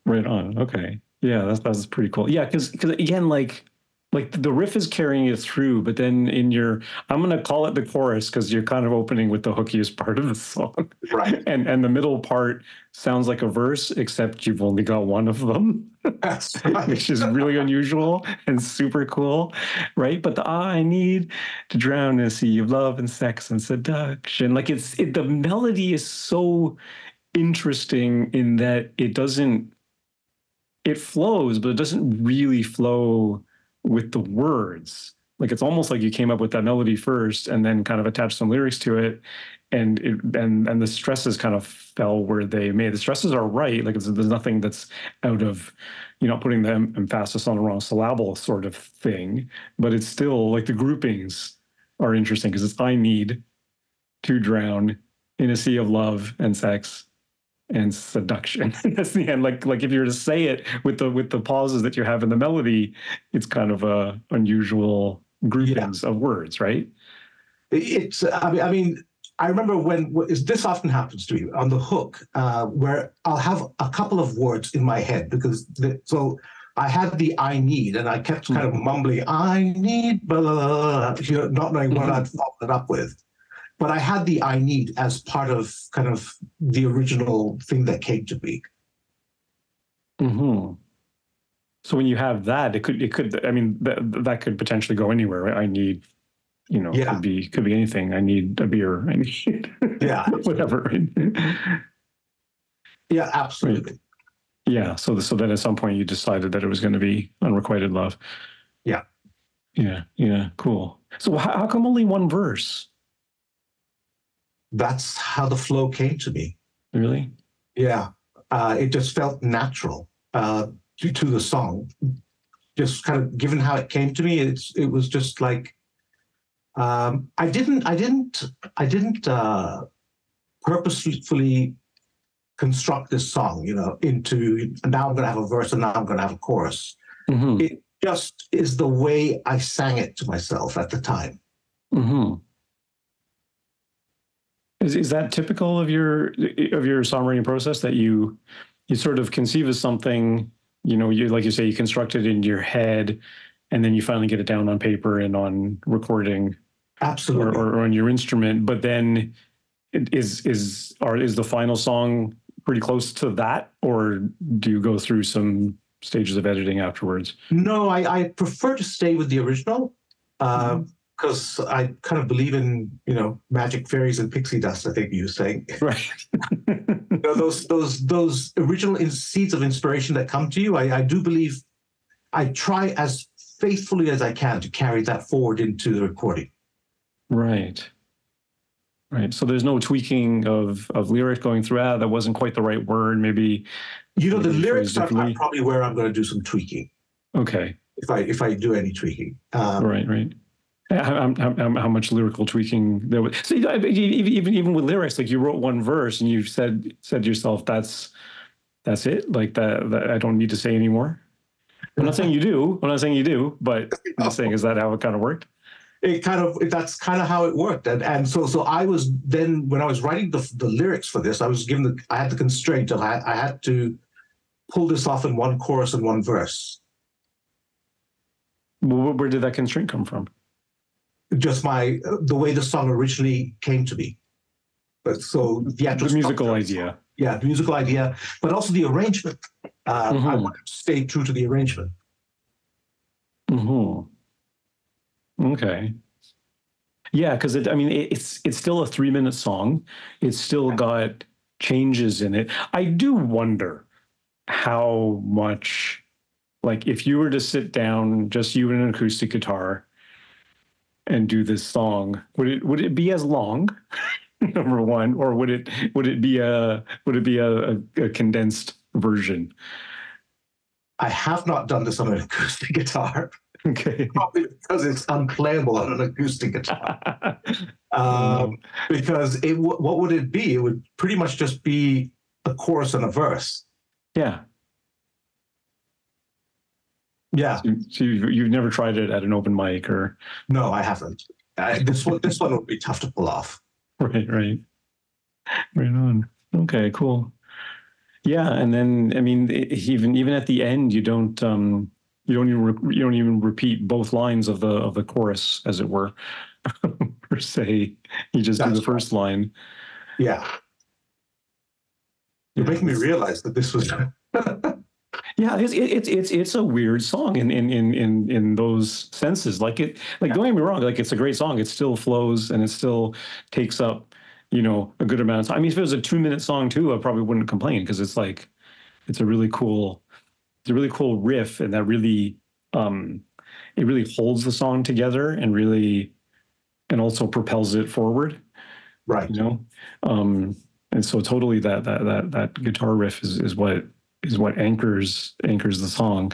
Right 0.05 0.25
on. 0.25 0.57
Okay. 0.57 0.99
Yeah, 1.21 1.43
that's 1.45 1.59
that's 1.59 1.85
pretty 1.85 2.09
cool. 2.09 2.29
Yeah, 2.29 2.45
because 2.45 2.69
because 2.69 2.91
again, 2.91 3.27
like 3.27 3.65
like 4.13 4.41
the 4.41 4.51
riff 4.51 4.77
is 4.77 4.87
carrying 4.87 5.25
you 5.25 5.35
through, 5.35 5.81
but 5.81 5.97
then 5.97 6.29
in 6.29 6.49
your 6.49 6.81
I'm 7.09 7.21
gonna 7.21 7.41
call 7.41 7.65
it 7.65 7.75
the 7.75 7.85
chorus 7.85 8.29
because 8.29 8.53
you're 8.53 8.63
kind 8.63 8.85
of 8.85 8.93
opening 8.93 9.29
with 9.29 9.43
the 9.43 9.53
hookiest 9.53 9.97
part 9.97 10.17
of 10.17 10.29
the 10.29 10.35
song. 10.35 10.91
Right. 11.11 11.43
And 11.47 11.67
and 11.67 11.83
the 11.83 11.89
middle 11.89 12.19
part 12.19 12.63
sounds 12.93 13.27
like 13.27 13.41
a 13.41 13.47
verse, 13.47 13.91
except 13.91 14.47
you've 14.47 14.61
only 14.61 14.81
got 14.83 15.05
one 15.05 15.27
of 15.27 15.39
them. 15.39 15.91
Right. 16.03 16.87
which 16.87 17.09
is 17.09 17.23
really 17.25 17.57
unusual 17.65 18.25
and 18.47 18.61
super 18.61 19.05
cool. 19.05 19.53
Right. 19.97 20.21
But 20.21 20.35
the 20.35 20.47
I 20.47 20.83
need 20.83 21.31
to 21.69 21.77
drown 21.77 22.19
in 22.19 22.27
a 22.27 22.29
sea 22.29 22.59
of 22.59 22.71
love 22.71 22.99
and 22.99 23.09
sex 23.09 23.51
and 23.51 23.61
seduction. 23.61 24.53
Like 24.53 24.69
it's 24.69 24.97
it, 24.99 25.13
the 25.13 25.25
melody 25.25 25.93
is 25.93 26.07
so 26.07 26.77
interesting 27.33 28.29
in 28.33 28.55
that 28.57 28.93
it 28.97 29.13
doesn't 29.13 29.73
it 30.85 30.97
flows, 30.97 31.59
but 31.59 31.69
it 31.69 31.77
doesn't 31.77 32.23
really 32.23 32.63
flow 32.63 33.43
with 33.87 34.11
the 34.11 34.19
words. 34.19 35.13
Like 35.39 35.51
it's 35.51 35.61
almost 35.61 35.91
like 35.91 36.01
you 36.01 36.09
came 36.09 36.31
up 36.31 36.39
with 36.39 36.51
that 36.51 36.63
melody 36.63 36.95
first 36.95 37.47
and 37.47 37.63
then 37.63 37.83
kind 37.83 37.99
of 37.99 38.05
attached 38.05 38.37
some 38.37 38.49
lyrics 38.49 38.79
to 38.79 38.97
it. 38.97 39.21
And 39.71 39.99
it 39.99 40.23
and 40.35 40.67
and 40.67 40.81
the 40.81 40.87
stresses 40.87 41.37
kind 41.37 41.53
of 41.53 41.65
fell 41.65 42.23
where 42.23 42.45
they 42.45 42.71
may. 42.71 42.89
The 42.89 42.97
stresses 42.97 43.33
are 43.33 43.45
right. 43.45 43.83
Like 43.83 43.95
there's 43.95 44.27
nothing 44.27 44.61
that's 44.61 44.87
out 45.23 45.41
of, 45.41 45.73
you 46.21 46.27
know, 46.27 46.37
putting 46.37 46.61
the 46.61 46.71
emphasis 46.71 47.47
on 47.47 47.57
the 47.57 47.61
wrong 47.61 47.81
syllable 47.81 48.35
sort 48.35 48.65
of 48.65 48.75
thing. 48.75 49.49
But 49.77 49.93
it's 49.93 50.07
still 50.07 50.51
like 50.51 50.65
the 50.65 50.73
groupings 50.73 51.57
are 51.99 52.15
interesting 52.15 52.51
because 52.51 52.63
it's 52.63 52.79
I 52.79 52.95
need 52.95 53.43
to 54.23 54.39
drown 54.39 54.97
in 55.37 55.51
a 55.51 55.55
sea 55.55 55.77
of 55.77 55.89
love 55.89 56.33
and 56.39 56.55
sex 56.55 57.06
and 57.69 57.93
seduction. 57.93 58.73
That's 58.83 59.11
the 59.11 59.27
end. 59.27 59.43
Like 59.43 59.65
like 59.65 59.83
if 59.83 59.91
you 59.91 59.99
were 59.99 60.05
to 60.05 60.13
say 60.13 60.45
it 60.45 60.65
with 60.83 60.97
the 60.99 61.09
with 61.09 61.29
the 61.29 61.39
pauses 61.39 61.81
that 61.83 61.97
you 61.97 62.03
have 62.03 62.23
in 62.23 62.29
the 62.29 62.37
melody, 62.37 62.93
it's 63.33 63.45
kind 63.45 63.71
of 63.71 63.83
a 63.83 64.19
unusual 64.31 65.23
groupings 65.47 66.03
yeah. 66.03 66.09
of 66.09 66.17
words, 66.17 66.59
right? 66.59 66.87
It's 67.71 68.23
I 68.23 68.51
mean, 68.51 68.61
I 68.61 68.71
mean 68.71 69.03
I 69.39 69.47
remember 69.49 69.77
when 69.77 70.15
this 70.45 70.65
often 70.65 70.89
happens 70.89 71.27
to 71.27 71.35
me 71.35 71.51
on 71.55 71.69
the 71.69 71.77
hook, 71.77 72.19
uh, 72.33 72.65
where 72.65 73.13
I'll 73.25 73.37
have 73.37 73.67
a 73.79 73.89
couple 73.89 74.19
of 74.19 74.37
words 74.37 74.73
in 74.73 74.83
my 74.83 74.99
head 74.99 75.29
because 75.29 75.67
the, 75.67 76.01
so 76.05 76.39
I 76.75 76.87
had 76.87 77.17
the 77.17 77.37
I 77.37 77.59
need, 77.59 77.95
and 77.95 78.09
I 78.09 78.19
kept 78.19 78.47
kind 78.47 78.61
of 78.61 78.73
mm-hmm. 78.73 78.83
mumbling, 78.83 79.23
I 79.27 79.73
need, 79.75 80.27
blah, 80.27 80.41
blah, 80.41 80.53
blah, 80.53 81.47
not 81.49 81.73
knowing 81.73 81.93
what 81.93 82.03
mm-hmm. 82.03 82.11
I'd 82.11 82.27
follow 82.29 82.55
it 82.61 82.69
up 82.69 82.89
with. 82.89 83.15
But 83.79 83.91
I 83.91 83.99
had 83.99 84.25
the 84.25 84.41
I 84.41 84.57
need 84.57 84.93
as 84.97 85.21
part 85.21 85.49
of 85.49 85.73
kind 85.91 86.07
of 86.07 86.33
the 86.59 86.85
original 86.85 87.59
thing 87.63 87.85
that 87.85 88.01
came 88.01 88.25
to 88.25 88.35
be. 88.35 88.63
Hmm. 90.19 90.73
So 91.83 91.95
when 91.95 92.07
you 92.07 92.17
have 92.17 92.45
that, 92.45 92.75
it 92.75 92.83
could, 92.83 93.01
it 93.01 93.13
could, 93.13 93.45
I 93.45 93.51
mean, 93.51 93.77
that 93.81 93.99
that 94.23 94.41
could 94.41 94.57
potentially 94.57 94.95
go 94.95 95.11
anywhere. 95.11 95.43
Right? 95.43 95.57
I 95.57 95.65
need, 95.67 96.03
you 96.69 96.81
know, 96.81 96.91
yeah. 96.93 97.13
could 97.13 97.21
be, 97.21 97.47
could 97.47 97.63
be 97.63 97.73
anything. 97.73 98.13
I 98.13 98.19
need 98.19 98.59
a 98.59 98.67
beer. 98.67 99.07
I 99.09 99.15
need, 99.15 99.71
yeah, 100.01 100.27
whatever. 100.43 100.91
yeah, 103.09 103.29
absolutely. 103.31 103.91
Right. 103.93 104.01
Yeah. 104.67 104.95
So, 104.95 105.19
so 105.19 105.35
then 105.35 105.51
at 105.51 105.59
some 105.59 105.75
point 105.75 105.97
you 105.97 106.03
decided 106.03 106.51
that 106.51 106.63
it 106.63 106.67
was 106.67 106.79
going 106.79 106.93
to 106.93 106.99
be 106.99 107.31
unrequited 107.41 107.91
love. 107.91 108.17
Yeah. 108.83 109.03
Yeah. 109.73 110.03
Yeah. 110.17 110.49
Cool. 110.57 110.99
So 111.19 111.37
how, 111.37 111.57
how 111.57 111.67
come 111.67 111.85
only 111.85 112.05
one 112.05 112.29
verse? 112.29 112.89
That's 114.71 115.17
how 115.17 115.47
the 115.47 115.55
flow 115.55 115.89
came 115.89 116.17
to 116.19 116.31
me. 116.31 116.57
Really? 116.93 117.31
Yeah. 117.75 118.09
Uh, 118.51 118.77
it 118.79 118.87
just 118.87 119.15
felt 119.15 119.41
natural 119.43 120.09
uh, 120.33 120.67
to, 120.99 121.11
to 121.11 121.25
the 121.25 121.39
song. 121.39 121.89
Just 122.77 123.03
kind 123.03 123.21
of 123.21 123.37
given 123.37 123.59
how 123.59 123.75
it 123.75 123.89
came 123.89 124.13
to 124.13 124.23
me, 124.23 124.39
it's 124.39 124.71
it 124.75 124.85
was 124.85 125.09
just 125.09 125.41
like 125.41 125.75
um, 126.75 127.29
I 127.37 127.49
didn't 127.49 127.87
I 127.87 127.95
didn't 127.95 128.43
I 128.77 128.85
didn't 128.85 129.27
uh, 129.27 129.81
purposefully 130.61 131.73
construct 132.57 133.09
this 133.09 133.31
song, 133.31 133.65
you 133.65 133.73
know, 133.73 133.97
into 134.01 134.73
now 134.85 135.09
I'm 135.09 135.15
going 135.15 135.23
to 135.23 135.33
have 135.33 135.37
a 135.37 135.47
verse 135.47 135.73
and 135.73 135.81
now 135.81 135.93
I'm 135.93 136.05
going 136.05 136.17
to 136.17 136.23
have 136.23 136.33
a 136.33 136.37
chorus. 136.37 136.95
Mm-hmm. 137.29 137.61
It 137.61 137.83
just 138.03 138.47
is 138.51 138.77
the 138.77 138.87
way 138.87 139.41
I 139.45 139.57
sang 139.57 139.97
it 139.97 140.15
to 140.17 140.25
myself 140.25 140.77
at 140.77 140.89
the 140.89 141.01
time. 141.01 141.39
Mm-hmm. 141.93 142.35
Is 144.79 144.95
is 144.95 145.09
that 145.09 145.31
typical 145.31 145.79
of 145.79 145.89
your 145.89 146.27
of 146.27 146.85
your 146.85 147.01
songwriting 147.01 147.43
process 147.43 147.81
that 147.81 147.93
you 147.93 148.37
you 148.87 148.95
sort 148.95 149.19
of 149.19 149.31
conceive 149.31 149.67
of 149.67 149.75
something, 149.75 150.51
you 150.83 150.97
know, 150.97 151.09
you 151.09 151.29
like 151.29 151.43
you 151.43 151.51
say 151.51 151.65
you 151.65 151.75
construct 151.75 152.15
it 152.15 152.25
in 152.25 152.43
your 152.43 152.61
head, 152.61 153.19
and 153.71 153.83
then 153.83 153.93
you 153.93 154.01
finally 154.01 154.27
get 154.27 154.39
it 154.39 154.45
down 154.45 154.69
on 154.69 154.79
paper 154.79 155.19
and 155.19 155.35
on 155.35 155.79
recording, 155.85 156.55
absolutely, 157.01 157.57
or, 157.57 157.75
or 157.75 157.79
on 157.81 157.91
your 157.91 158.07
instrument, 158.07 158.65
but 158.65 158.81
then 158.81 159.33
is 159.93 160.45
is 160.45 160.93
or 161.01 161.17
is 161.17 161.35
the 161.35 161.43
final 161.43 161.75
song 161.75 162.35
pretty 162.65 162.81
close 162.81 163.11
to 163.13 163.31
that, 163.31 163.71
or 163.81 164.19
do 164.59 164.69
you 164.69 164.81
go 164.81 164.99
through 164.99 165.23
some 165.23 165.77
stages 166.03 166.37
of 166.37 166.45
editing 166.45 166.79
afterwards? 166.79 167.35
No, 167.49 167.89
I, 167.89 168.19
I 168.19 168.23
prefer 168.29 168.75
to 168.75 168.83
stay 168.83 169.15
with 169.15 169.29
the 169.29 169.39
original 169.39 169.93
uh, 170.39 170.75
mm-hmm. 170.75 170.83
I 171.67 171.93
kind 172.03 172.21
of 172.21 172.27
believe 172.27 172.53
in 172.53 172.91
you 173.05 173.13
know 173.13 173.41
magic 173.49 173.89
fairies 173.89 174.19
and 174.19 174.31
pixie 174.31 174.59
dust. 174.59 174.87
I 174.87 174.93
think 174.93 175.13
you 175.13 175.23
were 175.23 175.29
saying 175.29 175.67
right. 175.81 176.09
you 176.67 177.21
know, 177.23 177.33
those 177.33 177.65
those 177.67 178.05
those 178.05 178.53
original 178.57 178.97
seeds 179.09 179.53
of 179.53 179.63
inspiration 179.63 180.15
that 180.15 180.27
come 180.27 180.49
to 180.51 180.61
you. 180.61 180.77
I, 180.77 180.97
I 180.97 181.01
do 181.01 181.21
believe 181.21 181.61
I 182.33 182.45
try 182.45 182.89
as 182.97 183.27
faithfully 183.59 184.09
as 184.09 184.21
I 184.21 184.31
can 184.31 184.61
to 184.61 184.69
carry 184.69 185.01
that 185.03 185.27
forward 185.27 185.59
into 185.59 185.93
the 185.93 186.01
recording. 186.01 186.51
Right. 187.29 187.89
Right. 189.09 189.33
So 189.33 189.45
there's 189.45 189.63
no 189.63 189.79
tweaking 189.79 190.47
of 190.47 190.89
of 190.91 191.09
lyric 191.09 191.41
going 191.41 191.63
through. 191.63 191.79
Ah, 191.79 191.97
that 191.97 192.07
wasn't 192.07 192.35
quite 192.35 192.53
the 192.53 192.61
right 192.61 192.85
word. 192.85 193.19
Maybe. 193.19 193.65
You 194.17 194.31
know, 194.31 194.39
the 194.39 194.49
lyrics 194.49 194.97
are, 194.97 195.03
are, 195.03 195.33
probably 195.33 195.61
where 195.61 195.83
I'm 195.83 195.95
going 195.95 196.07
to 196.07 196.13
do 196.13 196.23
some 196.23 196.41
tweaking. 196.41 196.89
Okay. 197.35 197.75
If 197.97 198.09
I 198.09 198.19
if 198.19 198.41
I 198.41 198.53
do 198.53 198.73
any 198.73 198.91
tweaking. 198.91 199.37
Um, 199.53 199.85
right. 199.85 200.07
Right. 200.07 200.33
How, 200.89 201.33
how, 201.37 201.53
how, 201.57 201.89
much 201.89 202.13
lyrical 202.13 202.45
tweaking 202.45 203.09
there 203.09 203.21
was? 203.21 203.35
So 203.43 203.55
even 203.55 203.85
even 204.53 204.73
with 204.73 204.85
lyrics, 204.85 205.17
like 205.17 205.29
you 205.29 205.39
wrote 205.39 205.57
one 205.57 205.83
verse 205.83 206.21
and 206.21 206.29
you 206.29 206.43
said 206.43 206.95
said 207.01 207.23
to 207.23 207.29
yourself, 207.29 207.65
"That's 207.65 208.09
that's 208.85 209.05
it. 209.05 209.29
Like 209.29 209.53
that, 209.55 209.89
that 209.91 210.09
I 210.09 210.17
don't 210.17 210.37
need 210.37 210.49
to 210.51 210.55
say 210.55 210.75
anymore." 210.75 211.19
I'm 211.97 212.05
not 212.05 212.15
saying 212.15 212.31
you 212.31 212.39
do. 212.39 212.79
I'm 212.81 212.89
not 212.89 213.01
saying 213.01 213.15
you 213.15 213.23
do, 213.23 213.57
but 213.59 213.91
I'm 214.17 214.25
just 214.25 214.37
saying, 214.37 214.53
is 214.53 214.61
that 214.61 214.77
how 214.77 214.93
it 214.93 215.01
kind 215.01 215.15
of 215.15 215.19
worked? 215.19 215.47
it 216.01 216.23
kind 216.23 216.41
of 216.41 216.57
that's 216.69 216.95
kind 216.95 217.21
of 217.21 217.27
how 217.27 217.45
it 217.45 217.55
worked 217.55 217.87
and 217.87 218.03
and 218.03 218.27
so 218.27 218.45
so 218.45 218.61
i 218.63 218.85
was 218.85 219.11
then 219.25 219.67
when 219.67 219.81
i 219.81 219.85
was 219.85 220.01
writing 220.01 220.29
the, 220.29 220.51
the 220.57 220.67
lyrics 220.67 221.07
for 221.07 221.21
this 221.21 221.41
i 221.41 221.47
was 221.47 221.65
given 221.65 221.83
the 221.83 221.97
i 222.09 222.17
had 222.17 222.29
the 222.29 222.35
constraint 222.35 222.91
of 222.91 223.01
I, 223.01 223.21
I 223.25 223.35
had 223.35 223.61
to 223.63 223.97
pull 224.71 224.87
this 224.87 225.07
off 225.07 225.25
in 225.25 225.35
one 225.35 225.57
chorus 225.57 225.93
and 225.93 226.03
one 226.03 226.21
verse 226.21 226.81
where 228.81 229.29
did 229.29 229.41
that 229.41 229.53
constraint 229.53 229.89
come 229.89 230.05
from 230.05 230.27
just 231.37 231.63
my 231.63 231.99
the 232.21 232.35
way 232.35 232.53
the 232.53 232.61
song 232.61 232.89
originally 232.89 233.55
came 233.61 233.85
to 233.85 233.95
me 233.95 234.17
but 235.03 235.21
so 235.21 235.63
the 235.75 235.87
actual 235.87 236.07
the 236.07 236.13
musical 236.13 236.51
idea 236.51 236.97
yeah 237.17 237.37
the 237.37 237.45
musical 237.45 237.73
idea 237.73 238.15
but 238.41 238.53
also 238.53 238.71
the 238.73 238.85
arrangement 238.85 239.37
uh, 239.85 240.13
mm-hmm. 240.13 240.27
i 240.27 240.35
wanted 240.35 240.65
to 240.65 240.71
stay 240.71 241.03
true 241.03 241.23
to 241.23 241.33
the 241.33 241.45
arrangement 241.45 241.91
mm-hmm. 243.51 244.07
Okay. 245.41 245.93
Yeah, 247.13 247.35
because 247.35 247.55
I 247.55 247.75
mean, 247.75 247.91
it, 247.91 248.11
it's 248.11 248.41
it's 248.43 248.57
still 248.57 248.81
a 248.81 248.87
three 248.87 249.11
minute 249.11 249.33
song. 249.33 249.85
It's 250.21 250.37
still 250.37 250.71
got 250.71 251.23
changes 251.59 252.21
in 252.21 252.35
it. 252.35 252.51
I 252.73 252.83
do 252.83 253.13
wonder 253.13 253.85
how 254.47 255.21
much, 255.25 256.03
like, 256.63 256.87
if 256.87 257.07
you 257.07 257.17
were 257.17 257.29
to 257.29 257.39
sit 257.39 257.71
down, 257.71 258.29
just 258.29 258.55
you 258.55 258.71
and 258.71 258.81
an 258.81 258.89
acoustic 258.89 259.31
guitar, 259.31 259.86
and 261.07 261.27
do 261.27 261.43
this 261.43 261.63
song, 261.63 262.21
would 262.37 262.47
it 262.47 262.63
would 262.63 262.81
it 262.81 262.95
be 262.95 263.11
as 263.11 263.23
long? 263.23 263.69
number 264.41 264.81
one, 264.81 265.15
or 265.15 265.33
would 265.33 265.49
it 265.49 265.69
would 265.95 266.07
it 266.07 266.21
be 266.21 266.39
a 266.39 266.83
would 267.05 267.15
it 267.15 267.23
be 267.23 267.37
a, 267.37 267.71
a, 267.71 267.77
a 268.03 268.09
condensed 268.09 268.75
version? 268.95 269.53
I 270.99 271.09
have 271.09 271.45
not 271.45 271.67
done 271.67 271.83
this 271.83 271.99
on 271.99 272.11
an 272.11 272.21
acoustic 272.21 272.69
guitar. 272.73 273.31
Okay. 273.65 274.09
Probably 274.15 274.45
because 274.61 274.85
it's 274.85 275.05
unplayable 275.09 275.77
on 275.77 275.93
an 275.93 276.01
acoustic 276.01 276.53
guitar. 276.53 277.39
um, 277.91 278.57
because 278.89 279.35
it, 279.43 279.53
what 279.57 279.99
would 279.99 280.11
it 280.11 280.31
be? 280.31 280.55
It 280.55 280.59
would 280.59 280.83
pretty 280.97 281.15
much 281.15 281.37
just 281.37 281.63
be 281.63 282.11
a 282.45 282.53
chorus 282.53 282.93
and 282.93 283.03
a 283.03 283.11
verse. 283.11 283.65
Yeah. 284.15 284.41
Yeah. 287.33 287.61
So, 287.61 287.75
so 287.89 288.03
you've, 288.03 288.31
you've 288.31 288.49
never 288.49 288.69
tried 288.69 288.97
it 288.97 289.09
at 289.09 289.23
an 289.23 289.33
open 289.33 289.55
mic 289.55 289.89
or? 289.89 290.17
No, 290.49 290.71
I 290.71 290.81
haven't. 290.81 291.23
Uh, 291.57 291.79
this 291.83 292.05
one, 292.05 292.19
this 292.21 292.39
one 292.39 292.55
would 292.55 292.67
be 292.67 292.77
tough 292.77 292.99
to 293.01 293.11
pull 293.11 293.27
off. 293.27 293.61
Right, 293.99 294.29
right, 294.29 294.59
right 295.73 295.87
on. 295.87 296.29
Okay, 296.53 296.91
cool. 296.91 297.31
Yeah, 298.23 298.53
and 298.53 298.71
then 298.71 299.11
I 299.17 299.21
mean, 299.21 299.49
even 299.49 300.15
even 300.15 300.35
at 300.35 300.45
the 300.45 300.61
end, 300.61 300.93
you 300.93 301.01
don't 301.01 301.41
um, 301.41 301.89
you 302.25 302.35
don't 302.35 302.47
even 302.47 302.63
re- 302.63 302.95
you 302.95 303.01
don't 303.01 303.15
even 303.15 303.41
repeat 303.41 303.87
both 303.87 304.13
lines 304.13 304.49
of 304.49 304.59
the 304.59 304.67
of 304.67 304.93
the 304.93 305.03
chorus, 305.03 305.63
as 305.65 305.79
it 305.79 305.89
were, 305.89 306.13
per 307.21 307.39
se. 307.39 307.95
You 308.33 308.41
just 308.43 308.59
That's 308.59 308.73
do 308.73 308.75
the 308.75 308.83
first 308.83 309.11
right. 309.11 309.19
line. 309.19 309.51
Yeah. 310.19 310.47
You're 312.55 312.65
making 312.67 312.85
me 312.85 312.93
realize 312.93 313.41
that 313.41 313.55
this 313.55 313.73
was. 313.73 313.91
yeah, 315.37 315.57
it's 315.57 315.73
it's 315.73 316.07
it's 316.07 316.31
it's 316.31 316.55
a 316.55 316.63
weird 316.63 317.03
song 317.03 317.37
in 317.37 317.51
in 317.51 317.69
in 317.69 317.93
in 317.93 318.31
in 318.31 318.55
those 318.55 319.09
senses. 319.11 319.61
Like 319.61 319.79
it, 319.79 319.97
like 320.19 320.29
yeah. 320.29 320.35
don't 320.35 320.45
get 320.45 320.55
me 320.55 320.61
wrong, 320.61 320.81
like 320.81 320.99
it's 320.99 321.11
a 321.11 321.15
great 321.15 321.35
song. 321.35 321.59
It 321.59 321.67
still 321.67 321.95
flows 321.95 322.51
and 322.51 322.63
it 322.63 322.69
still 322.69 323.15
takes 323.51 323.79
up, 323.79 324.15
you 324.51 324.61
know, 324.61 324.93
a 324.99 325.05
good 325.05 325.21
amount 325.21 325.41
of 325.41 325.47
time. 325.47 325.57
I 325.57 325.59
mean, 325.61 325.71
if 325.71 325.77
it 325.77 325.81
was 325.81 325.93
a 325.93 326.01
two 326.01 326.19
minute 326.19 326.41
song 326.41 326.69
too, 326.69 326.93
I 326.93 326.97
probably 326.97 327.21
wouldn't 327.21 327.47
complain 327.47 327.81
because 327.83 327.99
it's 327.99 328.17
like, 328.17 328.49
it's 329.07 329.19
a 329.19 329.25
really 329.25 329.49
cool 329.51 330.01
it's 330.61 330.69
a 330.69 330.73
really 330.73 330.89
cool 330.89 331.17
riff 331.17 331.59
and 331.59 331.73
that 331.73 331.85
really 331.85 332.35
um, 332.73 333.21
it 333.75 333.85
really 333.85 334.05
holds 334.17 334.43
the 334.43 334.51
song 334.51 334.83
together 334.83 335.29
and 335.29 335.53
really 335.53 336.11
and 336.89 336.99
also 336.99 337.25
propels 337.25 337.73
it 337.75 337.89
forward 337.89 338.41
right 339.07 339.29
you 339.29 339.41
know 339.41 339.65
um, 340.03 340.55
and 340.91 341.05
so 341.05 341.21
totally 341.21 341.59
that 341.59 341.83
that 341.83 342.03
that 342.03 342.31
that 342.31 342.63
guitar 342.63 342.95
riff 342.95 343.23
is 343.23 343.39
is 343.39 343.55
what 343.55 343.85
is 344.23 344.37
what 344.37 344.57
anchors 344.57 345.35
anchors 345.43 345.79
the 345.79 345.87
song 345.87 346.31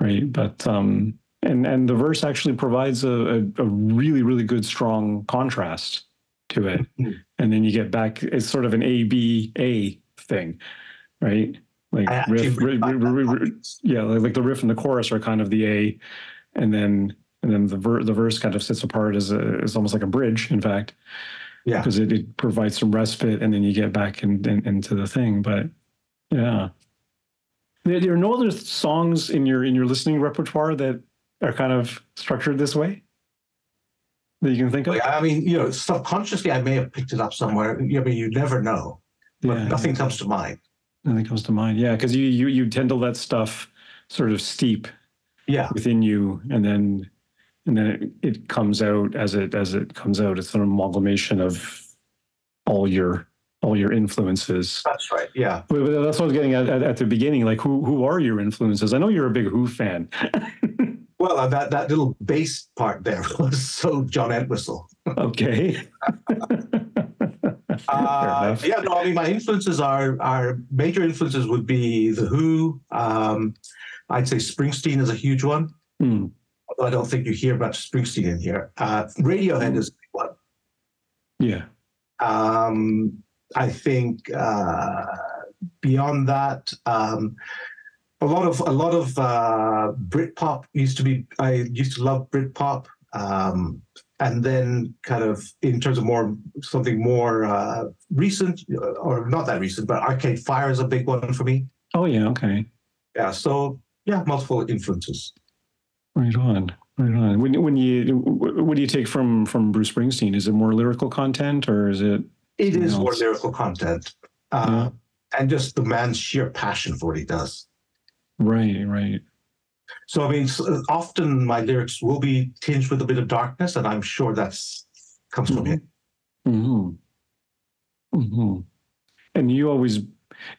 right 0.00 0.32
but 0.32 0.66
um 0.66 1.18
and 1.42 1.66
and 1.66 1.88
the 1.88 1.94
verse 1.94 2.24
actually 2.24 2.54
provides 2.54 3.04
a, 3.04 3.10
a, 3.10 3.62
a 3.62 3.64
really 3.64 4.22
really 4.22 4.44
good 4.44 4.64
strong 4.64 5.24
contrast 5.26 6.04
to 6.48 6.68
it 6.68 6.80
mm-hmm. 6.98 7.12
and 7.38 7.52
then 7.52 7.64
you 7.64 7.72
get 7.72 7.90
back 7.90 8.22
it's 8.22 8.46
sort 8.46 8.64
of 8.64 8.74
an 8.74 8.82
a 8.82 9.04
b 9.04 9.52
a 9.58 9.98
thing 10.22 10.58
right 11.20 11.58
like 11.94 12.28
riff, 12.28 12.56
riff, 12.58 12.80
riff, 12.82 13.58
yeah, 13.82 14.02
like, 14.02 14.20
like 14.20 14.34
the 14.34 14.42
riff 14.42 14.62
and 14.62 14.70
the 14.70 14.74
chorus 14.74 15.12
are 15.12 15.20
kind 15.20 15.40
of 15.40 15.48
the 15.48 15.64
A, 15.64 15.98
and 16.54 16.74
then 16.74 17.14
and 17.42 17.52
then 17.52 17.66
the 17.66 17.76
ver- 17.76 18.02
the 18.02 18.12
verse 18.12 18.38
kind 18.38 18.54
of 18.54 18.62
sits 18.62 18.82
apart 18.82 19.14
as 19.14 19.30
a, 19.30 19.60
as 19.62 19.76
almost 19.76 19.94
like 19.94 20.02
a 20.02 20.08
bridge, 20.08 20.50
in 20.50 20.60
fact. 20.60 20.94
Yeah. 21.66 21.78
because 21.78 21.98
it, 21.98 22.12
it 22.12 22.36
provides 22.36 22.78
some 22.78 22.90
respite 22.90 23.42
and 23.42 23.54
then 23.54 23.62
you 23.62 23.72
get 23.72 23.90
back 23.90 24.22
in, 24.22 24.46
in, 24.46 24.66
into 24.66 24.94
the 24.94 25.06
thing. 25.06 25.40
But 25.40 25.70
yeah, 26.30 26.68
there, 27.84 28.00
there 28.00 28.12
are 28.12 28.16
no 28.18 28.34
other 28.34 28.50
songs 28.50 29.30
in 29.30 29.46
your 29.46 29.64
in 29.64 29.74
your 29.74 29.86
listening 29.86 30.20
repertoire 30.20 30.74
that 30.76 31.00
are 31.42 31.52
kind 31.52 31.72
of 31.72 32.02
structured 32.16 32.58
this 32.58 32.74
way 32.74 33.02
that 34.40 34.50
you 34.52 34.56
can 34.64 34.70
think 34.70 34.86
of. 34.86 34.94
Like, 34.94 35.06
I 35.06 35.20
mean, 35.20 35.46
you 35.46 35.58
know, 35.58 35.70
subconsciously, 35.70 36.50
I 36.50 36.60
may 36.62 36.74
have 36.74 36.92
picked 36.92 37.12
it 37.12 37.20
up 37.20 37.32
somewhere. 37.34 37.76
I 37.78 37.80
mean, 37.80 38.16
you 38.16 38.30
never 38.30 38.62
know. 38.62 39.00
But 39.42 39.54
Yeah, 39.58 39.68
nothing 39.68 39.94
comes 39.94 40.16
to 40.18 40.24
mind. 40.26 40.58
nothing 41.04 41.24
comes 41.26 41.42
to 41.44 41.52
mind. 41.52 41.78
Yeah, 41.78 41.92
because 41.92 42.14
you 42.16 42.26
you 42.26 42.48
you 42.48 42.68
tend 42.68 42.88
to 42.90 42.94
let 42.94 43.16
stuff 43.16 43.70
sort 44.08 44.32
of 44.32 44.40
steep 44.40 44.88
Yeah. 45.46 45.68
within 45.74 46.02
you, 46.02 46.40
and 46.50 46.64
then 46.64 47.10
and 47.66 47.76
then 47.76 47.86
it, 48.22 48.28
it 48.28 48.48
comes 48.48 48.82
out 48.82 49.14
as 49.14 49.34
it 49.34 49.54
as 49.54 49.74
it 49.74 49.94
comes 49.94 50.20
out. 50.20 50.38
It's 50.38 50.54
an 50.54 50.62
amalgamation 50.62 51.40
of 51.40 51.82
all 52.66 52.88
your 52.88 53.26
all 53.64 53.76
your 53.76 53.92
influences. 53.92 54.82
That's 54.84 55.10
right. 55.10 55.28
Yeah. 55.34 55.62
But 55.68 55.84
but 55.84 56.02
that's 56.02 56.18
what 56.18 56.24
I 56.24 56.26
was 56.26 56.32
getting 56.34 56.54
at, 56.54 56.68
at 56.68 56.82
at 56.82 56.96
the 56.96 57.06
beginning. 57.06 57.44
Like, 57.44 57.60
who 57.60 57.84
who 57.84 58.04
are 58.04 58.20
your 58.20 58.38
influences? 58.40 58.92
I 58.94 58.98
know 58.98 59.08
you're 59.08 59.26
a 59.26 59.30
big 59.30 59.46
Who 59.46 59.66
fan. 59.66 60.08
Well, 61.24 61.38
uh, 61.38 61.46
that, 61.46 61.70
that 61.70 61.88
little 61.88 62.14
bass 62.22 62.68
part 62.76 63.02
there 63.02 63.24
was 63.38 63.58
so 63.58 64.02
John 64.02 64.30
Entwistle. 64.30 64.86
okay. 65.16 65.82
Uh, 67.88 68.56
yeah, 68.64 68.80
no, 68.80 68.94
I 68.94 69.04
mean, 69.04 69.14
my 69.14 69.26
influences 69.26 69.80
are, 69.80 70.16
are 70.20 70.58
major 70.70 71.02
influences 71.02 71.46
would 71.46 71.66
be 71.66 72.10
The 72.10 72.26
Who. 72.26 72.80
Um, 72.92 73.54
I'd 74.08 74.28
say 74.28 74.36
Springsteen 74.36 75.00
is 75.00 75.10
a 75.10 75.14
huge 75.14 75.42
one. 75.42 75.70
Hmm. 76.00 76.26
Although 76.68 76.86
I 76.86 76.90
don't 76.90 77.06
think 77.06 77.26
you 77.26 77.32
hear 77.32 77.56
much 77.56 77.90
Springsteen 77.90 78.24
in 78.24 78.38
here. 78.38 78.70
Uh, 78.76 79.04
Radiohead 79.18 79.76
is 79.76 79.90
one. 80.12 80.30
Yeah. 81.40 81.64
Um, 82.20 83.23
I 83.54 83.68
think 83.68 84.30
uh, 84.34 85.06
beyond 85.80 86.28
that, 86.28 86.72
um, 86.86 87.36
a 88.20 88.26
lot 88.26 88.46
of 88.46 88.60
a 88.60 88.72
lot 88.72 88.94
of 88.94 89.18
uh, 89.18 89.92
Britpop 90.08 90.64
used 90.72 90.96
to 90.98 91.02
be. 91.02 91.26
I 91.38 91.52
used 91.52 91.96
to 91.96 92.04
love 92.04 92.30
Britpop, 92.30 92.86
um, 93.12 93.82
and 94.20 94.42
then 94.42 94.94
kind 95.02 95.22
of 95.22 95.44
in 95.62 95.80
terms 95.80 95.98
of 95.98 96.04
more 96.04 96.36
something 96.62 97.02
more 97.02 97.44
uh, 97.44 97.84
recent, 98.10 98.64
or 98.98 99.28
not 99.28 99.46
that 99.46 99.60
recent, 99.60 99.86
but 99.86 100.02
Arcade 100.02 100.40
Fire 100.40 100.70
is 100.70 100.78
a 100.78 100.88
big 100.88 101.06
one 101.06 101.32
for 101.32 101.44
me. 101.44 101.66
Oh 101.94 102.06
yeah. 102.06 102.28
Okay. 102.28 102.64
Yeah, 103.14 103.30
so 103.30 103.80
yeah, 104.06 104.22
multiple 104.26 104.68
influences. 104.68 105.32
Right 106.14 106.34
on. 106.36 106.72
Right 106.96 107.14
on. 107.14 107.40
When 107.40 107.60
when 107.62 107.76
you 107.76 108.16
what 108.16 108.76
do 108.76 108.80
you 108.80 108.88
take 108.88 109.08
from 109.08 109.46
from 109.46 109.72
Bruce 109.72 109.90
Springsteen? 109.90 110.34
Is 110.36 110.46
it 110.46 110.52
more 110.52 110.72
lyrical 110.72 111.10
content 111.10 111.68
or 111.68 111.88
is 111.88 112.00
it? 112.00 112.22
It 112.58 112.74
Something 112.74 112.92
more 113.00 113.12
lyrical 113.14 113.50
content, 113.52 114.14
uh, 114.52 114.90
and 115.38 115.50
just 115.50 115.74
the 115.74 115.82
man's 115.82 116.16
sheer 116.16 116.50
passion 116.50 116.96
for 116.96 117.06
what 117.06 117.16
he 117.16 117.24
does. 117.24 117.66
Right. 118.38 118.84
Right. 118.86 119.20
So 120.06 120.22
I 120.22 120.30
mean, 120.30 120.44
s- 120.44 120.60
often 120.88 121.44
my 121.44 121.60
lyrics 121.60 122.00
will 122.02 122.20
be 122.20 122.52
tinged 122.60 122.90
with 122.90 123.02
a 123.02 123.04
bit 123.04 123.18
of 123.18 123.26
darkness, 123.28 123.76
and 123.76 123.86
I'm 123.86 124.02
sure 124.02 124.34
that's 124.34 124.86
comes 125.32 125.50
from 125.50 125.64
Mhm. 125.64 125.66
him. 125.66 125.82
Hmm. 126.44 126.90
Mm-hmm. 128.14 128.60
And 129.34 129.50
you 129.50 129.68
always 129.70 129.98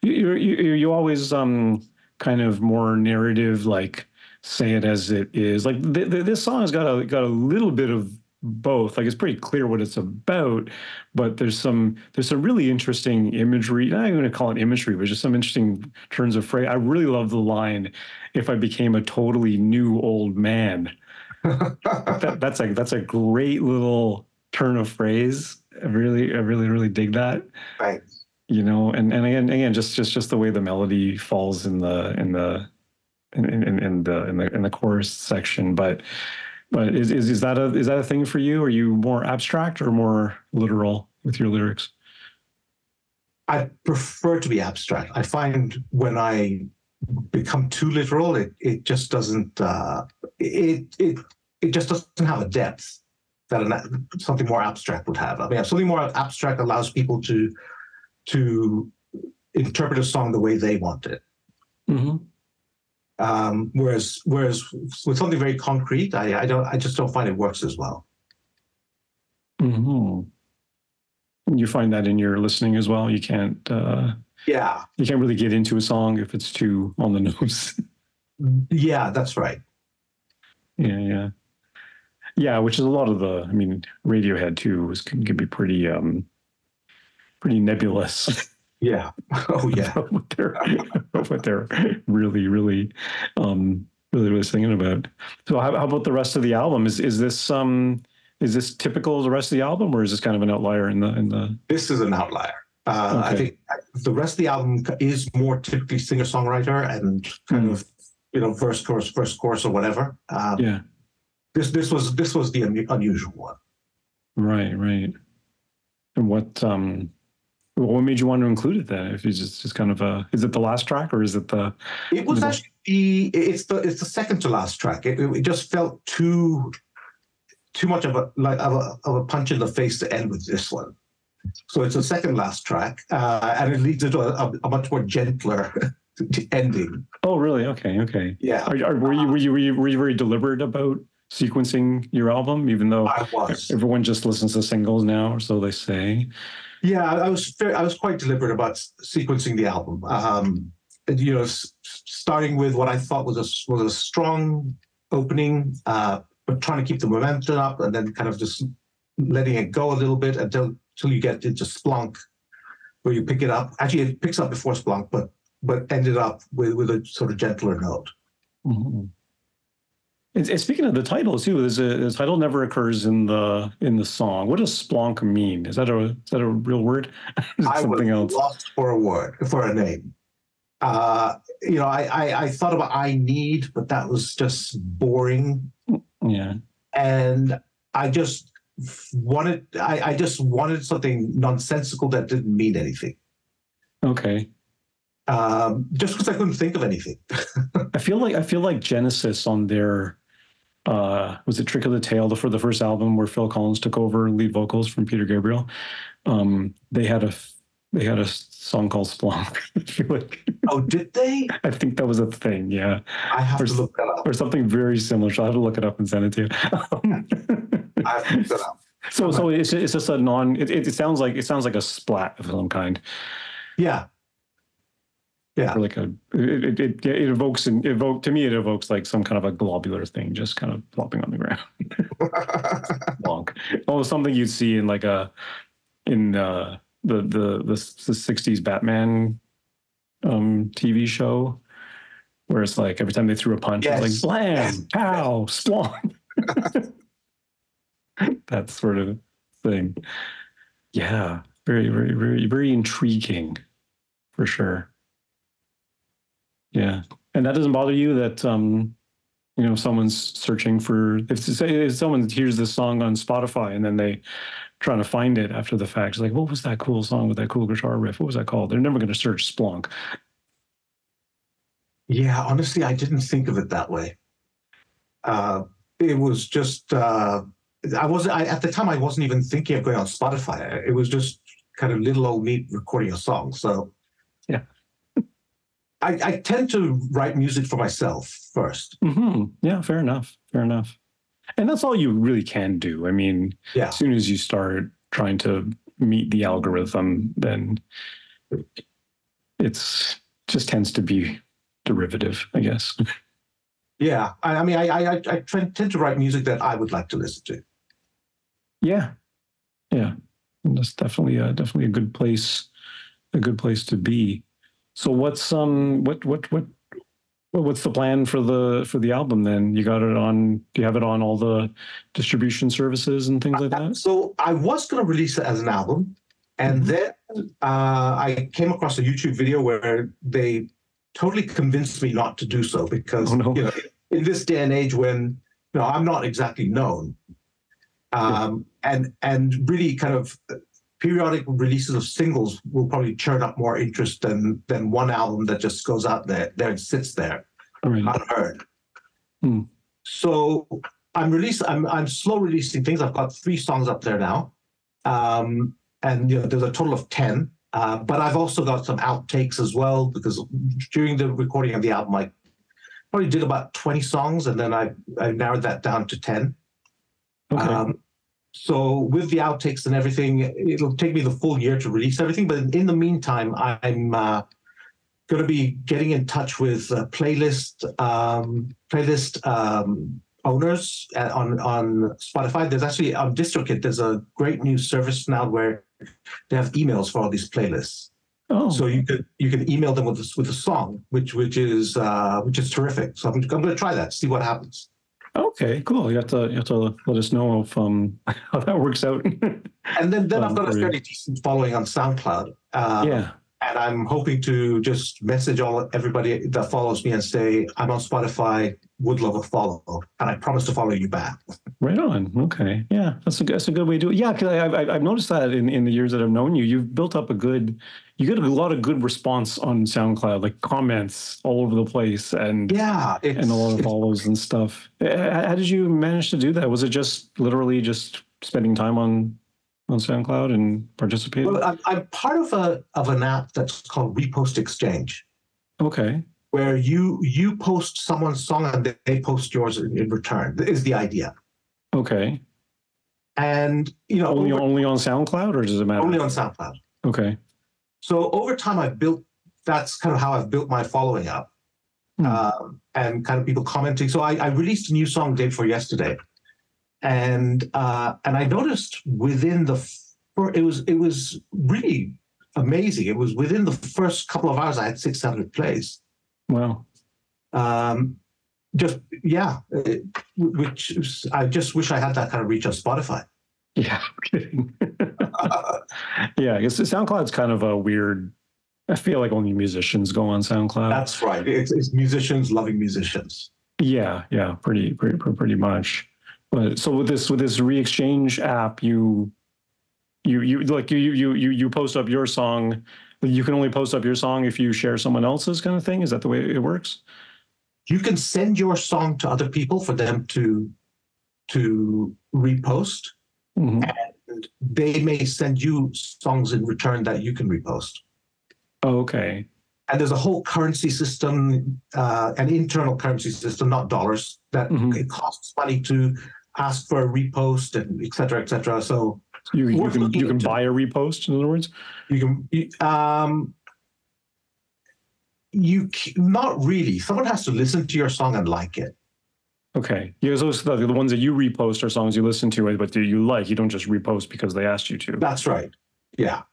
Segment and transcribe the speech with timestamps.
[0.01, 1.81] you you you you always um
[2.19, 4.07] kind of more narrative like
[4.41, 7.27] say it as it is like th- th- this song has got a got a
[7.27, 8.11] little bit of
[8.45, 8.97] both.
[8.97, 10.69] Like it's pretty clear what it's about
[11.15, 14.95] but there's some there's some really interesting imagery not even going to call it imagery
[14.95, 16.67] but just some interesting turns of phrase.
[16.69, 17.91] I really love the line
[18.33, 20.95] if i became a totally new old man.
[21.43, 25.57] That, that's a that's a great little turn of phrase.
[25.81, 27.43] I really i really really dig that.
[27.79, 28.01] Right.
[28.47, 31.79] you know and and again again just just just the way the melody falls in
[31.79, 32.69] the in the
[33.35, 36.01] in in, in the in the in the chorus section but
[36.71, 39.23] but is, is is that a is that a thing for you are you more
[39.23, 41.89] abstract or more literal with your lyrics
[43.47, 45.11] I prefer to be abstract.
[45.13, 46.65] I find when I
[47.31, 50.05] become too literal, it it just doesn't uh,
[50.39, 51.19] it it
[51.61, 53.01] it just doesn't have a depth
[53.49, 55.39] that an, something more abstract would have.
[55.39, 57.53] I mean, something more abstract allows people to
[58.27, 58.91] to
[59.53, 61.21] interpret a song the way they want it.
[61.89, 62.17] mm-hmm.
[63.17, 64.63] Um, whereas whereas
[65.05, 68.05] with something very concrete, I, I don't I just don't find it works as well.
[69.61, 71.57] Mm-hmm.
[71.57, 74.11] you find that in your listening as well you can't uh
[74.45, 77.79] Yeah, you can't really get into a song if it's too on the nose
[78.69, 79.61] yeah, that's right.
[80.77, 81.29] Yeah, yeah,
[82.35, 82.57] yeah.
[82.59, 83.45] Which is a lot of the.
[83.47, 86.25] I mean, Radiohead too was can, can be pretty, um,
[87.39, 88.49] pretty nebulous.
[88.81, 89.11] Yeah.
[89.49, 89.91] Oh yeah.
[89.93, 90.55] what they're
[91.11, 91.67] what they're
[92.07, 92.91] really, really,
[93.37, 95.07] um, really, really singing about.
[95.47, 96.85] So, how, how about the rest of the album?
[96.85, 98.01] Is is this um
[98.41, 100.49] is this typical of the rest of the album, or is this kind of an
[100.51, 101.57] outlier in the in the?
[101.69, 102.53] This is an outlier.
[102.87, 103.57] Uh, I think
[103.95, 107.71] the rest of the album is more typically singer songwriter and kind Mm.
[107.73, 107.85] of
[108.33, 110.17] you know verse chorus verse chorus or whatever.
[110.29, 110.79] Um, Yeah,
[111.55, 113.55] This this was this was the unusual one.
[114.35, 115.13] right, right.
[116.17, 117.09] And what um,
[117.75, 119.07] what made you want to include it then?
[119.07, 121.49] If it's just, just kind of a, is it the last track or is it
[121.49, 121.73] the?
[122.11, 125.05] It was actually the it's the it's the second to last track.
[125.05, 126.71] It, it just felt too
[127.73, 130.31] too much of a like of a, of a punch in the face to end
[130.31, 130.95] with this one.
[131.69, 135.03] So it's the second last track, uh, and it leads into a, a, much more
[135.03, 135.71] gentler
[136.51, 137.05] ending.
[137.23, 137.65] Oh, really?
[137.65, 138.35] Okay, okay.
[138.39, 140.99] Yeah, Are, are, were, you, were you were you were you very deliberate about
[141.31, 143.69] sequencing your album, even though I was.
[143.69, 146.27] everyone just listens to singles now, or so they say?
[146.85, 150.03] Yeah, I was very, I was quite deliberate about sequencing the album.
[150.03, 150.71] Um,
[151.07, 154.75] you know, s- starting with what I thought was a was a strong
[155.11, 158.63] opening, uh, but trying to keep the momentum up, and then kind of just
[159.17, 162.17] letting it go a little bit until until you get into Splonk,
[163.03, 163.73] where you pick it up.
[163.79, 165.29] Actually, it picks up before Splonk, but
[165.63, 168.09] but ended up with with a sort of gentler note.
[168.65, 169.09] Mhm.
[170.35, 173.71] And, and speaking of the title too, there's a the title never occurs in the
[173.81, 174.47] in the song.
[174.47, 175.65] What does splonk mean?
[175.65, 177.11] Is that a is that a real word?
[177.57, 178.33] Is it I something was else?
[178.33, 180.13] lost for a word for a name.
[180.81, 185.71] Uh, you know, I, I I thought about I need, but that was just boring.
[186.27, 186.55] Yeah.
[186.93, 187.59] and
[187.93, 188.51] I just
[189.13, 193.15] wanted I, I just wanted something nonsensical that didn't mean anything.
[194.03, 194.49] Okay.
[195.27, 197.17] Um, just because I couldn't think of anything.
[197.93, 200.17] I feel like I feel like Genesis on their
[200.85, 203.79] uh was it Trick of the Tail the for the first album where Phil Collins
[203.79, 205.67] took over lead vocals from Peter Gabriel.
[206.25, 207.33] Um they had a
[207.93, 209.57] they had a song called Splunk.
[209.75, 211.47] I feel like oh, did they?
[211.63, 212.99] I think that was a thing, yeah.
[213.31, 214.27] I have Or to look that up.
[214.27, 215.31] Or something very similar.
[215.31, 216.49] So I'll have to look it up and send it to you.
[216.91, 217.27] Um,
[218.05, 218.81] I have to look that up.
[219.11, 221.81] so so it's it's just a non it, it sounds like it sounds like a
[221.81, 222.99] splat of some kind.
[223.77, 224.05] Yeah.
[225.55, 225.73] Yeah.
[225.73, 229.05] or like a it it, it, it evokes and evoke to me it evokes like
[229.05, 231.59] some kind of a globular thing just kind of flopping on the ground
[233.23, 233.55] bonk
[233.87, 235.31] oh something you'd see in like a
[236.07, 239.39] in uh the the the, the 60s batman
[240.23, 241.57] um tv show
[242.47, 244.03] where it's like every time they threw a punch Yes.
[244.03, 244.81] it's like blam Yes.
[244.93, 246.13] pow splong
[248.47, 249.17] that sort of
[249.63, 249.95] thing
[250.93, 253.57] yeah very very very very intriguing
[254.33, 254.91] for sure
[256.75, 257.01] yeah,
[257.33, 258.95] and that doesn't bother you that um,
[259.57, 263.83] you know, someone's searching for if say if someone hears this song on Spotify and
[263.83, 264.21] then they
[264.81, 267.37] trying to find it after the fact, it's like, what was that cool song with
[267.37, 268.19] that cool guitar riff?
[268.19, 268.69] What was that called?
[268.69, 269.87] They're never going to search Splonk.
[272.07, 274.17] Yeah, honestly, I didn't think of it that way.
[275.23, 275.63] Uh,
[275.99, 277.41] it was just uh,
[277.97, 278.89] I wasn't I, at the time.
[278.89, 280.85] I wasn't even thinking of going on Spotify.
[280.85, 281.39] It was just
[281.77, 283.53] kind of little old me recording a song.
[283.53, 283.94] So Yeah.
[286.05, 288.97] I, I tend to write music for myself first.
[289.01, 290.37] hmm Yeah, fair enough.
[290.51, 290.97] Fair enough.
[291.57, 293.07] And that's all you really can do.
[293.07, 293.87] I mean, Yeah.
[293.87, 297.79] as soon as you start trying to meet the algorithm, then
[299.59, 301.39] it's just tends to be
[301.85, 302.97] derivative, I guess.
[303.97, 307.43] Yeah, I, I mean, I, tend to write music that I would like to listen
[307.45, 307.63] to.
[308.81, 309.11] Yeah,
[309.89, 310.15] yeah,
[310.65, 312.67] and that's definitely a definitely a good place,
[313.31, 314.43] a good place to be.
[314.95, 316.63] So what's um what what what
[317.51, 319.75] what- what's the plan for the for the album then?
[319.75, 320.57] You got it on?
[320.73, 321.69] Do you have it on all the
[322.13, 323.95] distribution services and things like that?
[323.95, 326.15] So I was going to release it as an album,
[326.57, 326.85] and Mhm.
[326.87, 327.11] then
[327.61, 330.67] uh, I came across a YouTube video where they
[331.13, 333.55] totally convinced me not to do so because Oh, no.
[333.55, 333.71] you know,
[334.11, 335.37] in this day and age when
[335.73, 337.15] you know I'm not exactly known,
[338.13, 340.37] um, and and really kind of
[341.05, 345.59] periodic releases of singles will probably churn up more interest than than one album that
[345.59, 347.45] just goes out there there and sits there
[347.83, 348.63] unheard.
[349.41, 349.61] Hmm.
[350.03, 350.67] So
[351.13, 353.01] I'm release I'm I'm slow releasing things.
[353.01, 354.53] I've got three songs up there now,
[355.05, 357.51] um, and you know there's a total of ten.
[357.73, 360.43] Uh, but I've also got some outtakes as well because
[360.91, 362.31] during the recording of the album, I
[363.11, 366.55] probably did about 20 songs, and then I I narrowed that down to 10.
[367.51, 367.63] Okay.
[367.63, 367.99] Um,
[368.57, 372.47] so with the outtakes and everything, it'll take me the full year to release everything.
[372.47, 374.43] But in the meantime, I'm uh,
[375.27, 381.59] going to be getting in touch with uh, playlist um, playlist um, owners at- on
[381.59, 381.85] on
[382.17, 382.69] Spotify.
[382.69, 383.81] There's actually on DistroKid.
[383.81, 385.83] There's a great new service now where
[386.49, 388.11] they have emails for all these playlists.
[388.49, 391.57] oh, So you could you can email them with this with a song, which which
[391.57, 393.17] is uh, which is terrific.
[393.17, 394.89] So I'm, I'm going to try that, see what happens.
[395.35, 396.11] Okay, cool.
[396.11, 399.23] You have to you have to let us know if um how that works out.
[399.25, 402.53] And then then Um, I've got a fairly decent following on SoundCloud.
[402.73, 403.31] Uh, yeah.
[403.67, 407.99] And I'm hoping to just message all everybody that follows me and say I'm on
[407.99, 411.39] Spotify, would love a follow, and I promise to follow you back.
[411.81, 412.31] Right on.
[412.37, 412.85] Okay.
[412.89, 414.15] Yeah, that's a good, that's a good way to do it.
[414.15, 416.63] Yeah, because I've I've I've noticed that in, in the years that I've known you,
[416.63, 417.79] you've built up a good,
[418.17, 422.33] you get a lot of good response on SoundCloud, like comments all over the place,
[422.33, 424.89] and Yeah, and a lot of follows and stuff.
[425.01, 426.69] How did you manage to do that?
[426.69, 429.37] Was it just literally just spending time on
[429.89, 431.51] on SoundCloud and participating?
[431.53, 435.25] well, I'm, I'm part of a of an app that's called Repost Exchange,
[435.81, 436.23] okay.
[436.51, 440.57] where you you post someone's song and they- post yours in, in return.
[440.67, 441.35] Is the idea,
[441.95, 442.41] Okay.
[443.37, 446.01] and you know Only over- only on SoundCloud, or does it matter?
[446.05, 446.73] only on SoundCloud.
[447.05, 447.37] okay.
[448.01, 449.23] So over time, I've built.
[449.65, 451.51] That's kind of how I've built my following up.
[452.17, 452.25] Hmm.
[452.27, 454.07] um, and kind of people commenting.
[454.07, 456.15] So I, I released a new song day before yesterday,
[457.05, 459.75] and uh, and I noticed within the
[460.53, 462.15] it was it was really
[462.55, 463.05] amazing.
[463.07, 466.01] It was within the first couple of hours I had 600 plays.
[466.49, 466.85] Wow.
[467.53, 468.17] Um,
[468.75, 470.03] just yeah, it-
[470.35, 473.25] which is- I just wish I had that kind of reach on Spotify.
[473.75, 474.01] Yeah.
[474.01, 474.73] I'm kidding.
[476.37, 478.33] yeah, I guess SoundCloud's kind of a weird.
[478.89, 480.89] I feel like only musicians go on SoundCloud.
[480.89, 481.45] That's right.
[481.47, 483.51] It's, it's musicians loving musicians.
[483.81, 486.07] Yeah, yeah, pretty, pretty pretty much.
[486.75, 489.31] So with this with this re-exchange app, you
[490.23, 492.83] you you like you you you you post up your song.
[493.21, 496.01] You can only post up your song if you share someone else's kind of thing.
[496.01, 497.01] Is that the way it works?
[497.89, 500.69] You can send your song to other people for them to
[501.49, 503.09] to repost,
[503.57, 503.83] Mhm.
[504.27, 507.99] and they may send you songs in return that you can repost.
[508.83, 509.47] Oh, okay.
[509.87, 514.95] And there's a whole currency system, uh, an internal currency system, not dollars, that Mhm.
[514.95, 516.15] it costs money to
[516.57, 518.81] ask for a repost and et cetera, et cetera.
[518.81, 519.21] So
[519.53, 521.27] You you can you can buy a repost.
[521.27, 521.69] In other words.
[522.09, 523.53] you can, um,
[525.51, 526.99] you not really.
[526.99, 528.95] Someone has to listen to your song and like it.
[529.77, 530.13] Okay.
[530.21, 533.01] Yeah, so the, the ones that you repost are songs you listen to, but that
[533.01, 533.49] you like.
[533.49, 535.69] You don't just repost because they asked you to, That's right.
[536.17, 536.43] Yeah.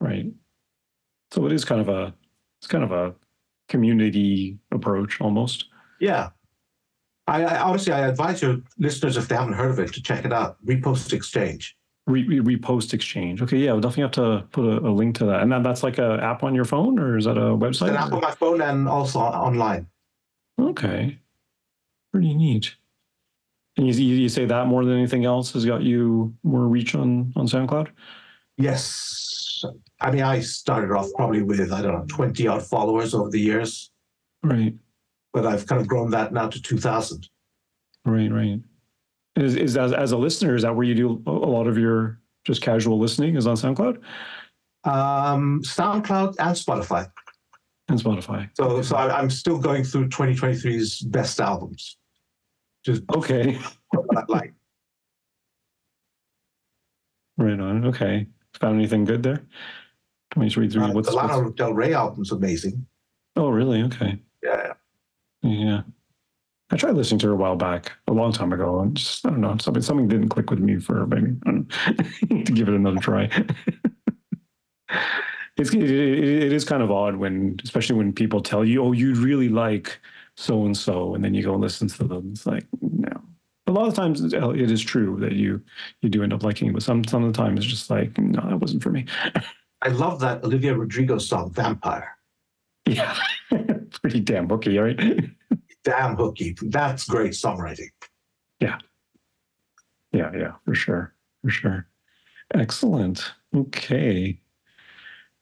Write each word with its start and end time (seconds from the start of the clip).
right? 0.00 0.26
So 1.30 1.46
it 1.46 1.52
is 1.52 1.64
kind 1.64 1.80
of 1.80 1.88
a 1.88 2.14
it's 2.60 2.66
kind 2.66 2.82
of 2.82 2.90
a 2.90 3.14
community 3.68 4.58
approach 4.72 5.20
almost. 5.20 5.66
Yeah. 6.00 6.30
I, 7.28 7.44
I 7.44 7.60
honestly, 7.60 7.92
I 7.92 8.08
advise 8.08 8.42
your 8.42 8.58
listeners, 8.78 9.16
if 9.16 9.28
they 9.28 9.34
haven't 9.36 9.52
heard 9.54 9.70
of 9.70 9.78
it, 9.78 9.92
to 9.94 10.02
check 10.02 10.24
it 10.24 10.32
out. 10.32 10.56
Repost 10.64 11.12
Exchange. 11.12 11.76
Re, 12.06 12.26
re- 12.40 12.56
repost 12.56 12.94
exchange. 12.94 13.42
Okay, 13.42 13.58
yeah, 13.58 13.72
we'll 13.72 13.82
definitely 13.82 14.04
have 14.04 14.12
to 14.12 14.46
put 14.50 14.64
a, 14.64 14.78
a 14.78 14.88
link 14.90 15.14
to 15.16 15.26
that. 15.26 15.42
And 15.42 15.52
that, 15.52 15.62
that's 15.62 15.82
like 15.82 15.98
a 15.98 16.18
app 16.22 16.42
on 16.42 16.54
your 16.54 16.64
phone, 16.64 16.98
or 16.98 17.18
is 17.18 17.26
that 17.26 17.36
a 17.36 17.52
It's 17.52 17.80
website? 17.80 17.90
an 17.90 17.96
app 17.96 18.12
on 18.14 18.22
my 18.22 18.30
phone 18.30 18.62
and 18.62 18.88
also 18.88 19.18
online. 19.18 19.86
Okay, 20.58 21.18
pretty 22.10 22.34
neat. 22.34 22.74
And 23.76 23.86
you, 23.86 23.92
you 23.92 24.14
you 24.22 24.28
say 24.30 24.46
that 24.46 24.66
more 24.68 24.86
than 24.86 24.94
anything 24.96 25.26
else 25.26 25.52
has 25.52 25.66
got 25.66 25.82
you 25.82 26.34
more 26.42 26.66
reach 26.66 26.94
on 26.94 27.30
on 27.36 27.46
SoundCloud. 27.46 27.88
Yes. 28.56 29.62
I 30.00 30.10
mean, 30.10 30.22
I 30.22 30.40
started 30.40 30.92
off 30.96 31.08
probably 31.14 31.42
with, 31.42 31.72
I 31.72 31.82
don't 31.82 31.92
know, 31.92 32.04
20 32.08 32.46
odd 32.48 32.62
followers 32.62 33.12
over 33.12 33.28
the 33.28 33.40
years, 33.40 33.90
Right, 34.42 34.74
but 35.32 35.46
I've 35.46 35.66
kind 35.66 35.80
of 35.80 35.86
grown 35.88 36.10
that 36.10 36.32
now 36.32 36.48
to 36.48 36.60
2,000. 36.62 37.28
right, 38.04 38.30
right. 38.30 38.60
Is 39.36 39.54
is 39.54 39.76
as 39.76 39.92
as 39.92 40.10
a 40.12 40.16
listener, 40.16 40.56
is 40.56 40.62
that 40.62 40.74
where 40.74 40.84
you 40.84 40.94
do 40.96 41.22
a 41.26 41.30
lot 41.30 41.68
of 41.68 41.78
your 41.78 42.18
just 42.44 42.60
casual 42.60 42.98
listening? 42.98 43.36
Is 43.36 43.46
on 43.46 43.54
SoundCloud 43.56 43.98
Um, 44.84 45.62
SoundCloud 45.62 46.34
and 46.40 46.56
Spotify. 46.56 47.08
and 47.88 48.00
Spotify. 48.02 48.50
So, 48.54 48.82
so 48.82 48.96
I, 48.96 49.16
I'm 49.16 49.30
still 49.30 49.58
going 49.58 49.84
through 49.84 50.08
2023's 50.08 51.02
best 51.02 51.40
albums. 51.40 51.98
Just 52.84 53.02
Okay, 53.14 53.58
like. 54.28 54.54
right 57.36 57.60
on. 57.60 57.84
Okay, 57.86 58.26
found 58.60 58.76
anything 58.76 59.04
good 59.04 59.22
there? 59.22 59.42
Twenty 60.32 60.50
three 60.50 60.68
three. 60.68 60.82
Uh, 60.82 60.92
What's, 60.92 61.08
the 61.10 61.14
what's 61.16 61.32
Lana 61.32 61.50
Del 61.52 61.74
Rey 61.74 61.92
album's 61.94 62.32
amazing. 62.32 62.86
oh 63.36 63.48
really? 63.50 63.82
Okay. 63.82 64.18
Yeah. 64.42 64.72
Yeah. 65.42 65.82
I 66.70 66.76
tried 66.76 66.94
listening 66.94 67.20
to 67.20 67.28
her 67.28 67.32
a 67.32 67.36
while 67.36 67.56
back, 67.56 67.92
a 68.08 68.12
long 68.12 68.32
time 68.32 68.52
ago, 68.52 68.80
and 68.80 68.94
just 68.94 69.24
I 69.24 69.30
don't 69.30 69.40
know, 69.40 69.56
something 69.58 69.82
something 69.82 70.06
didn't 70.08 70.28
click 70.28 70.50
with 70.50 70.58
me 70.58 70.78
for 70.78 71.06
maybe 71.06 71.34
I 71.46 71.50
don't 71.50 71.72
know, 72.30 72.42
to 72.44 72.52
give 72.52 72.68
it 72.68 72.74
another 72.74 72.98
try. 72.98 73.24
it's 75.56 75.72
it, 75.72 75.82
it, 75.82 76.42
it 76.44 76.52
is 76.52 76.64
kind 76.64 76.82
of 76.82 76.90
odd 76.90 77.16
when, 77.16 77.58
especially 77.64 77.96
when 77.96 78.12
people 78.12 78.42
tell 78.42 78.64
you, 78.64 78.82
"Oh, 78.82 78.92
you'd 78.92 79.16
really 79.16 79.48
like 79.48 79.98
so 80.36 80.66
and 80.66 80.76
so," 80.76 81.14
and 81.14 81.24
then 81.24 81.32
you 81.32 81.42
go 81.42 81.54
and 81.54 81.62
listen 81.62 81.88
to 81.88 82.04
them. 82.04 82.30
It's 82.32 82.46
like 82.46 82.66
no. 82.82 83.22
A 83.66 83.72
lot 83.72 83.88
of 83.88 83.94
times 83.94 84.22
it 84.22 84.34
uh, 84.34 84.50
it 84.50 84.70
is 84.70 84.82
true 84.82 85.16
that 85.20 85.32
you 85.32 85.62
you 86.02 86.10
do 86.10 86.22
end 86.22 86.34
up 86.34 86.42
liking, 86.42 86.68
it, 86.68 86.74
but 86.74 86.82
some 86.82 87.02
some 87.04 87.24
of 87.24 87.32
the 87.32 87.36
time 87.36 87.56
it's 87.56 87.66
just 87.66 87.88
like 87.88 88.16
no, 88.18 88.46
that 88.46 88.60
wasn't 88.60 88.82
for 88.82 88.90
me. 88.90 89.06
I 89.80 89.88
love 89.88 90.20
that 90.20 90.44
Olivia 90.44 90.74
Rodrigo 90.74 91.18
song, 91.18 91.50
Vampire. 91.52 92.14
Yeah, 92.86 93.18
pretty 94.02 94.20
damn 94.20 94.48
hooky, 94.48 94.78
right? 94.78 94.98
Damn 95.84 96.16
hooky. 96.16 96.54
That's 96.60 97.06
great 97.06 97.32
songwriting. 97.32 97.88
Yeah, 98.60 98.76
yeah, 100.12 100.30
yeah, 100.36 100.52
for 100.64 100.74
sure. 100.74 101.14
For 101.42 101.50
sure. 101.50 101.86
Excellent. 102.52 103.32
Okay. 103.56 104.38